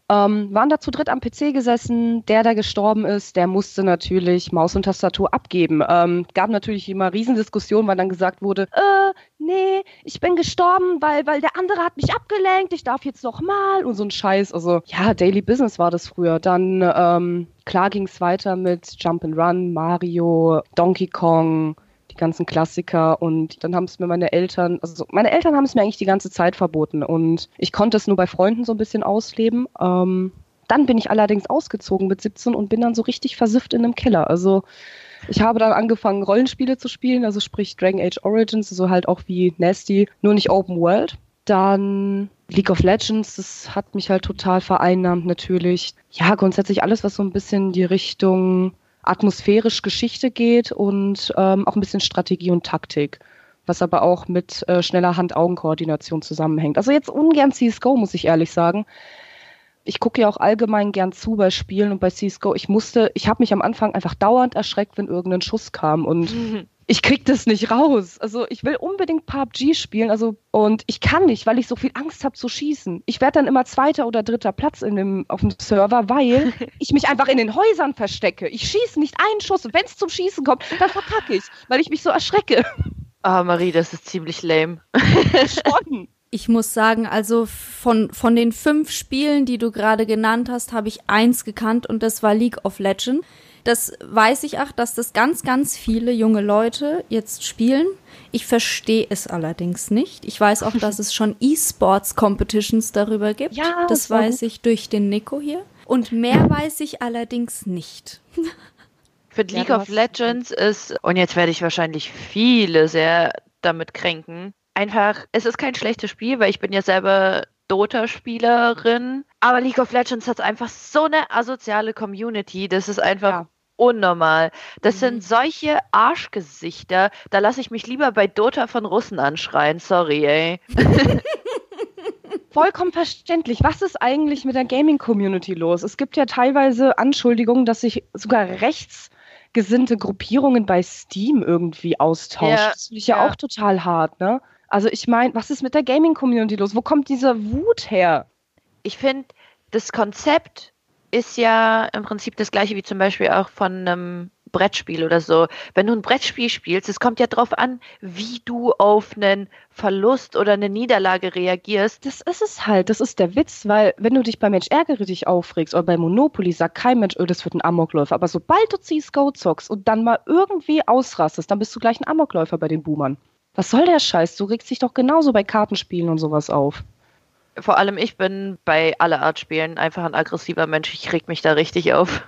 ähm, 0.09 0.53
waren 0.53 0.69
da 0.69 0.79
zu 0.79 0.91
dritt 0.91 1.09
am 1.09 1.21
PC 1.21 1.53
gesessen. 1.53 2.25
Der, 2.25 2.43
der 2.43 2.55
gestorben 2.55 3.05
ist, 3.05 3.35
der 3.35 3.47
musste 3.47 3.83
natürlich 3.83 4.51
Maus 4.51 4.75
und 4.75 4.83
Tastatur 4.83 5.33
abgeben. 5.33 5.81
Ähm, 5.87 6.25
gab 6.33 6.49
natürlich 6.49 6.89
immer 6.89 7.13
Riesendiskussionen, 7.13 7.87
weil 7.87 7.95
dann 7.95 8.09
gesagt 8.09 8.41
wurde, 8.41 8.63
äh, 8.73 9.13
nee, 9.39 9.83
ich 10.03 10.19
bin 10.19 10.35
gestorben, 10.35 11.01
weil, 11.01 11.25
weil 11.25 11.41
der 11.41 11.57
andere 11.57 11.79
hat 11.79 11.95
mich 11.95 12.13
abgelenkt, 12.13 12.73
ich 12.73 12.83
darf 12.83 13.05
jetzt 13.05 13.23
noch 13.23 13.41
mal 13.41 13.85
und 13.85 13.95
so 13.95 14.03
ein 14.03 14.11
Scheiß. 14.11 14.53
Also 14.53 14.81
ja, 14.85 15.13
Daily 15.13 15.41
Business 15.41 15.79
war 15.79 15.91
das 15.91 16.07
früher. 16.07 16.39
Dann 16.39 16.83
ähm, 16.95 17.47
klar 17.65 17.89
ging 17.89 18.03
es 18.05 18.19
weiter 18.19 18.55
mit 18.55 18.95
Jump 18.99 19.23
and 19.23 19.37
Run, 19.37 19.73
Mario, 19.73 20.61
Donkey 20.75 21.07
Kong, 21.07 21.75
die 22.13 22.19
ganzen 22.19 22.45
Klassiker 22.45 23.21
und 23.21 23.63
dann 23.63 23.75
haben 23.75 23.85
es 23.85 23.99
mir 23.99 24.07
meine 24.07 24.31
Eltern, 24.31 24.79
also 24.81 25.05
meine 25.11 25.31
Eltern 25.31 25.55
haben 25.55 25.65
es 25.65 25.75
mir 25.75 25.81
eigentlich 25.81 25.97
die 25.97 26.05
ganze 26.05 26.29
Zeit 26.29 26.55
verboten 26.55 27.03
und 27.03 27.49
ich 27.57 27.71
konnte 27.71 27.97
es 27.97 28.07
nur 28.07 28.15
bei 28.15 28.27
Freunden 28.27 28.63
so 28.63 28.73
ein 28.73 28.77
bisschen 28.77 29.03
ausleben. 29.03 29.67
Ähm, 29.79 30.31
dann 30.67 30.85
bin 30.85 30.97
ich 30.97 31.09
allerdings 31.11 31.49
ausgezogen 31.49 32.07
mit 32.07 32.21
17 32.21 32.55
und 32.55 32.69
bin 32.69 32.81
dann 32.81 32.95
so 32.95 33.01
richtig 33.01 33.35
versifft 33.35 33.73
in 33.73 33.83
einem 33.83 33.95
Keller. 33.95 34.29
Also 34.29 34.63
ich 35.27 35.41
habe 35.41 35.59
dann 35.59 35.71
angefangen, 35.71 36.23
Rollenspiele 36.23 36.77
zu 36.77 36.87
spielen, 36.87 37.25
also 37.25 37.39
sprich 37.39 37.75
Dragon 37.75 38.01
Age 38.01 38.19
Origins, 38.23 38.69
so 38.69 38.83
also 38.83 38.89
halt 38.89 39.07
auch 39.07 39.21
wie 39.27 39.53
Nasty, 39.57 40.07
nur 40.21 40.33
nicht 40.33 40.49
Open 40.49 40.79
World. 40.79 41.17
Dann 41.45 42.29
League 42.49 42.69
of 42.69 42.81
Legends, 42.81 43.35
das 43.35 43.75
hat 43.75 43.95
mich 43.95 44.09
halt 44.09 44.23
total 44.23 44.61
vereinnahmt 44.61 45.25
natürlich. 45.25 45.93
Ja, 46.11 46.35
grundsätzlich 46.35 46.83
alles, 46.83 47.03
was 47.03 47.15
so 47.15 47.23
ein 47.23 47.31
bisschen 47.31 47.71
die 47.71 47.83
Richtung 47.83 48.73
atmosphärisch 49.03 49.81
Geschichte 49.81 50.31
geht 50.31 50.71
und 50.71 51.33
ähm, 51.37 51.67
auch 51.67 51.75
ein 51.75 51.79
bisschen 51.79 51.99
Strategie 51.99 52.51
und 52.51 52.65
Taktik, 52.65 53.19
was 53.65 53.81
aber 53.81 54.01
auch 54.01 54.27
mit 54.27 54.67
äh, 54.67 54.81
schneller 54.81 55.17
Hand-Augen-Koordination 55.17 56.21
zusammenhängt. 56.21 56.77
Also 56.77 56.91
jetzt 56.91 57.09
ungern 57.09 57.51
CSGO, 57.51 57.95
muss 57.95 58.13
ich 58.13 58.25
ehrlich 58.25 58.51
sagen. 58.51 58.85
Ich 59.85 59.99
gucke 59.99 60.21
ja 60.21 60.29
auch 60.29 60.37
allgemein 60.37 60.93
gern 60.93 61.11
zu 61.11 61.35
bei 61.35 61.49
Spielen 61.49 61.91
und 61.91 61.99
bei 61.99 62.09
CSGO. 62.09 62.55
Ich 62.55 62.69
musste, 62.69 63.11
ich 63.15 63.27
habe 63.27 63.43
mich 63.43 63.51
am 63.51 63.61
Anfang 63.61 63.93
einfach 63.93 64.15
dauernd 64.15 64.55
erschreckt, 64.55 64.97
wenn 64.97 65.07
irgendein 65.07 65.41
Schuss 65.41 65.73
kam 65.73 66.05
und 66.05 66.67
ich 66.87 67.01
krieg 67.01 67.25
das 67.25 67.45
nicht 67.45 67.71
raus. 67.71 68.17
Also 68.19 68.45
ich 68.49 68.63
will 68.63 68.75
unbedingt 68.75 69.25
PUBG 69.25 69.73
spielen, 69.73 70.11
also 70.11 70.35
und 70.51 70.83
ich 70.87 70.99
kann 70.99 71.25
nicht, 71.25 71.45
weil 71.45 71.59
ich 71.59 71.67
so 71.67 71.75
viel 71.75 71.91
Angst 71.93 72.23
habe 72.23 72.35
zu 72.35 72.49
schießen. 72.49 73.03
Ich 73.05 73.21
werde 73.21 73.39
dann 73.39 73.47
immer 73.47 73.65
zweiter 73.65 74.07
oder 74.07 74.23
dritter 74.23 74.51
Platz 74.51 74.81
in 74.81 74.95
dem, 74.95 75.25
auf 75.29 75.41
dem 75.41 75.51
Server, 75.59 76.09
weil 76.09 76.53
ich 76.79 76.91
mich 76.91 77.07
einfach 77.07 77.27
in 77.27 77.37
den 77.37 77.55
Häusern 77.55 77.93
verstecke. 77.93 78.47
Ich 78.47 78.69
schieße 78.69 78.99
nicht 78.99 79.15
einen 79.19 79.41
Schuss 79.41 79.65
und 79.65 79.73
wenn 79.73 79.85
es 79.85 79.97
zum 79.97 80.09
Schießen 80.09 80.43
kommt, 80.43 80.63
dann 80.79 80.89
verkacke 80.89 81.35
ich, 81.35 81.43
weil 81.67 81.79
ich 81.79 81.89
mich 81.89 82.01
so 82.01 82.09
erschrecke. 82.09 82.63
Ah, 83.21 83.41
oh, 83.41 83.43
Marie, 83.45 83.71
das 83.71 83.93
ist 83.93 84.05
ziemlich 84.05 84.43
lame. 84.43 84.81
Schon. 84.95 86.07
Ich 86.35 86.49
muss 86.49 86.73
sagen, 86.73 87.05
also 87.05 87.45
von, 87.45 88.11
von 88.11 88.35
den 88.35 88.53
fünf 88.53 88.89
Spielen, 88.89 89.45
die 89.45 89.59
du 89.59 89.69
gerade 89.69 90.07
genannt 90.07 90.49
hast, 90.49 90.73
habe 90.73 90.87
ich 90.87 91.01
eins 91.05 91.45
gekannt 91.45 91.85
und 91.85 92.01
das 92.01 92.23
war 92.23 92.33
League 92.33 92.57
of 92.63 92.79
Legends. 92.79 93.23
Das 93.63 93.93
weiß 94.03 94.43
ich 94.43 94.59
auch, 94.59 94.71
dass 94.71 94.93
das 94.93 95.13
ganz, 95.13 95.43
ganz 95.43 95.77
viele 95.77 96.11
junge 96.11 96.41
Leute 96.41 97.05
jetzt 97.07 97.45
spielen. 97.45 97.87
Ich 98.31 98.45
verstehe 98.45 99.07
es 99.09 99.27
allerdings 99.27 99.89
nicht. 99.89 100.25
Ich 100.25 100.39
weiß 100.39 100.63
auch, 100.63 100.75
dass 100.75 100.99
es 100.99 101.13
schon 101.13 101.35
E-Sports-Competitions 101.39 102.91
darüber 102.91 103.33
gibt. 103.33 103.55
Ja, 103.55 103.85
das, 103.87 104.07
das 104.07 104.09
weiß 104.09 104.41
ich 104.41 104.61
durch 104.61 104.89
den 104.89 105.07
Nico 105.07 105.39
hier. 105.39 105.63
Und 105.85 106.11
mehr 106.11 106.49
weiß 106.49 106.81
ich 106.81 107.01
allerdings 107.01 107.65
nicht. 107.65 108.21
Für 109.29 109.43
League 109.43 109.69
of 109.69 109.87
Legends 109.87 110.51
ist, 110.51 110.95
und 111.01 111.15
jetzt 111.15 111.35
werde 111.35 111.51
ich 111.51 111.61
wahrscheinlich 111.61 112.11
viele 112.11 112.87
sehr 112.87 113.33
damit 113.61 113.93
kränken, 113.93 114.53
einfach, 114.73 115.25
es 115.31 115.45
ist 115.45 115.57
kein 115.57 115.73
schlechtes 115.73 116.09
Spiel, 116.11 116.39
weil 116.39 116.49
ich 116.49 116.59
bin 116.59 116.71
ja 116.73 116.81
selber 116.81 117.43
Dota-Spielerin. 117.67 119.23
Aber 119.39 119.61
League 119.61 119.79
of 119.79 119.91
Legends 119.91 120.27
hat 120.27 120.41
einfach 120.41 120.69
so 120.69 121.05
eine 121.05 121.31
asoziale 121.31 121.93
Community. 121.93 122.67
Das 122.67 122.89
ist 122.89 123.01
einfach 123.01 123.31
ja 123.31 123.47
unnormal. 123.75 124.51
Das 124.81 124.95
mhm. 124.95 124.99
sind 124.99 125.23
solche 125.23 125.79
Arschgesichter. 125.91 127.11
Da 127.29 127.39
lasse 127.39 127.61
ich 127.61 127.71
mich 127.71 127.87
lieber 127.87 128.11
bei 128.11 128.27
Dota 128.27 128.67
von 128.67 128.85
Russen 128.85 129.19
anschreien. 129.19 129.79
Sorry, 129.79 130.25
ey. 130.25 130.59
Vollkommen 132.51 132.91
verständlich. 132.91 133.63
Was 133.63 133.81
ist 133.81 133.99
eigentlich 134.01 134.45
mit 134.45 134.55
der 134.55 134.65
Gaming-Community 134.65 135.55
los? 135.55 135.81
Es 135.81 135.97
gibt 135.97 136.15
ja 136.17 136.25
teilweise 136.25 136.97
Anschuldigungen, 136.99 137.65
dass 137.65 137.81
sich 137.81 138.03
sogar 138.13 138.47
rechtsgesinnte 138.47 139.97
Gruppierungen 139.97 140.67
bei 140.67 140.83
Steam 140.83 141.41
irgendwie 141.41 141.99
austauschen. 141.99 142.55
Ja, 142.55 142.69
das 142.69 142.87
finde 142.87 142.99
ich 142.99 143.07
ja, 143.07 143.17
ja 143.17 143.27
auch 143.27 143.35
total 143.35 143.83
hart, 143.83 144.19
ne? 144.19 144.39
Also 144.67 144.87
ich 144.89 145.07
meine, 145.07 145.35
was 145.35 145.49
ist 145.51 145.63
mit 145.63 145.73
der 145.73 145.83
Gaming-Community 145.83 146.55
los? 146.55 146.75
Wo 146.75 146.81
kommt 146.81 147.09
diese 147.09 147.51
Wut 147.51 147.89
her? 147.89 148.27
Ich 148.83 148.97
finde, 148.97 149.25
das 149.71 149.91
Konzept 149.91 150.72
ist 151.13 151.37
ja 151.37 151.85
im 151.93 152.03
Prinzip 152.03 152.35
das 152.37 152.49
gleiche 152.49 152.75
wie 152.75 152.81
zum 152.81 152.97
Beispiel 152.97 153.29
auch 153.29 153.49
von 153.49 153.87
einem 153.87 154.31
Brettspiel 154.51 155.03
oder 155.03 155.21
so. 155.21 155.47
Wenn 155.75 155.87
du 155.87 155.93
ein 155.93 156.01
Brettspiel 156.01 156.49
spielst, 156.49 156.89
es 156.89 156.99
kommt 156.99 157.19
ja 157.19 157.27
darauf 157.27 157.57
an, 157.57 157.79
wie 158.01 158.41
du 158.45 158.71
auf 158.71 159.15
einen 159.15 159.47
Verlust 159.69 160.35
oder 160.35 160.53
eine 160.53 160.69
Niederlage 160.69 161.35
reagierst. 161.35 162.05
Das 162.05 162.21
ist 162.21 162.41
es 162.41 162.65
halt, 162.65 162.89
das 162.89 162.99
ist 162.99 163.19
der 163.19 163.35
Witz, 163.35 163.67
weil 163.67 163.93
wenn 163.97 164.15
du 164.15 164.23
dich 164.23 164.39
bei 164.39 164.49
Mensch 164.49 164.67
ärgere 164.69 165.05
dich 165.05 165.27
aufregst 165.27 165.73
oder 165.73 165.83
bei 165.83 165.97
Monopoly 165.97 166.51
sagt 166.51 166.75
kein 166.75 166.99
Mensch, 166.99 167.15
oh, 167.19 167.25
das 167.25 167.45
wird 167.45 167.55
ein 167.55 167.63
Amokläufer. 167.63 168.15
Aber 168.15 168.27
sobald 168.27 168.71
du 168.71 168.77
CSGO 168.77 169.31
zockst 169.31 169.69
und 169.69 169.87
dann 169.87 170.03
mal 170.03 170.19
irgendwie 170.25 170.87
ausrastest, 170.87 171.49
dann 171.51 171.59
bist 171.59 171.75
du 171.75 171.79
gleich 171.79 171.99
ein 171.99 172.07
Amokläufer 172.07 172.57
bei 172.57 172.67
den 172.67 172.81
Boomern. 172.81 173.17
Was 173.55 173.69
soll 173.69 173.85
der 173.85 173.99
Scheiß? 173.99 174.35
Du 174.37 174.45
regst 174.45 174.71
dich 174.71 174.79
doch 174.79 174.95
genauso 174.95 175.31
bei 175.31 175.43
Kartenspielen 175.43 176.09
und 176.09 176.17
sowas 176.17 176.49
auf 176.49 176.83
vor 177.59 177.77
allem 177.77 177.97
ich 177.97 178.17
bin 178.17 178.57
bei 178.65 178.93
aller 178.99 179.21
Art 179.21 179.39
Spielen 179.39 179.77
einfach 179.77 180.03
ein 180.03 180.15
aggressiver 180.15 180.67
Mensch. 180.67 180.93
Ich 180.93 181.11
reg 181.13 181.27
mich 181.27 181.41
da 181.41 181.53
richtig 181.53 181.93
auf. 181.93 182.23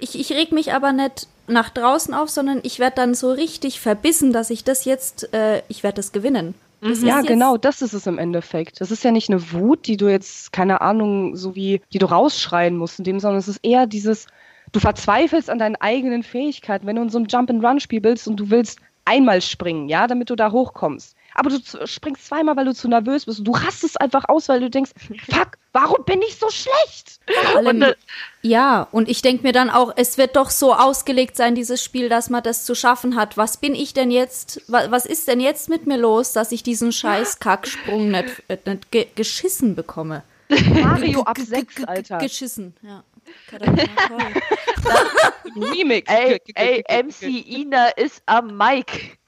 Ich, 0.00 0.18
ich 0.18 0.32
reg 0.32 0.52
mich 0.52 0.72
aber 0.72 0.92
nicht 0.92 1.28
nach 1.46 1.70
draußen 1.70 2.14
auf, 2.14 2.28
sondern 2.28 2.60
ich 2.62 2.78
werde 2.78 2.96
dann 2.96 3.14
so 3.14 3.30
richtig 3.30 3.80
verbissen, 3.80 4.32
dass 4.32 4.50
ich 4.50 4.64
das 4.64 4.84
jetzt, 4.84 5.32
äh, 5.32 5.62
ich 5.68 5.82
werde 5.82 5.96
das 5.96 6.12
gewinnen. 6.12 6.54
Das 6.80 7.00
ja, 7.00 7.22
genau, 7.22 7.56
das 7.56 7.80
ist 7.80 7.94
es 7.94 8.06
im 8.06 8.18
Endeffekt. 8.18 8.80
Das 8.80 8.90
ist 8.90 9.04
ja 9.04 9.10
nicht 9.10 9.30
eine 9.30 9.52
Wut, 9.52 9.86
die 9.86 9.96
du 9.96 10.08
jetzt, 10.08 10.52
keine 10.52 10.82
Ahnung, 10.82 11.34
so 11.34 11.54
wie, 11.54 11.80
die 11.92 11.98
du 11.98 12.06
rausschreien 12.06 12.76
musst 12.76 12.98
in 12.98 13.04
dem, 13.04 13.20
sondern 13.20 13.38
es 13.38 13.48
ist 13.48 13.64
eher 13.64 13.86
dieses, 13.86 14.26
du 14.72 14.80
verzweifelst 14.80 15.48
an 15.48 15.58
deinen 15.58 15.76
eigenen 15.76 16.22
Fähigkeiten. 16.22 16.86
Wenn 16.86 16.96
du 16.96 17.02
in 17.02 17.08
so 17.08 17.18
einem 17.18 17.28
Jump-and-Run-Spiel 17.28 18.02
bist 18.02 18.28
und 18.28 18.36
du 18.36 18.50
willst 18.50 18.80
einmal 19.06 19.40
springen, 19.40 19.88
ja, 19.88 20.06
damit 20.06 20.28
du 20.28 20.36
da 20.36 20.50
hochkommst 20.50 21.16
aber 21.34 21.50
du 21.50 21.86
springst 21.86 22.26
zweimal, 22.26 22.56
weil 22.56 22.64
du 22.64 22.74
zu 22.74 22.88
nervös 22.88 23.26
bist. 23.26 23.46
Du 23.46 23.52
rastest 23.52 24.00
einfach 24.00 24.28
aus, 24.28 24.48
weil 24.48 24.60
du 24.60 24.70
denkst, 24.70 24.92
fuck, 25.30 25.58
warum 25.72 26.04
bin 26.04 26.22
ich 26.22 26.36
so 26.36 26.48
schlecht? 26.48 27.20
Und, 27.58 27.82
äh, 27.82 27.94
ja, 28.42 28.86
und 28.92 29.08
ich 29.08 29.20
denke 29.20 29.42
mir 29.42 29.52
dann 29.52 29.68
auch, 29.68 29.92
es 29.96 30.16
wird 30.16 30.36
doch 30.36 30.50
so 30.50 30.74
ausgelegt 30.74 31.36
sein, 31.36 31.54
dieses 31.54 31.82
Spiel, 31.82 32.08
dass 32.08 32.30
man 32.30 32.42
das 32.42 32.64
zu 32.64 32.74
schaffen 32.74 33.16
hat. 33.16 33.36
Was 33.36 33.56
bin 33.56 33.74
ich 33.74 33.94
denn 33.94 34.10
jetzt, 34.10 34.62
was, 34.68 34.90
was 34.90 35.06
ist 35.06 35.26
denn 35.28 35.40
jetzt 35.40 35.68
mit 35.68 35.86
mir 35.86 35.98
los, 35.98 36.32
dass 36.32 36.52
ich 36.52 36.62
diesen 36.62 36.92
scheiß 36.92 37.38
Kacksprung 37.40 38.10
nicht, 38.10 38.42
nicht 38.48 38.90
ge 38.90 39.06
geschissen 39.14 39.74
bekomme? 39.74 40.22
Mario 40.82 41.22
ab 41.22 41.38
6, 41.38 41.84
Alter. 41.84 42.18
Geschissen, 42.18 42.74
ja. 42.82 43.02
Remix. 45.56 46.10
Ey, 46.12 46.40
ey, 46.54 47.02
MC 47.02 47.22
Ina 47.22 47.88
ist 47.88 48.22
am 48.26 48.56
Mic. 48.56 49.18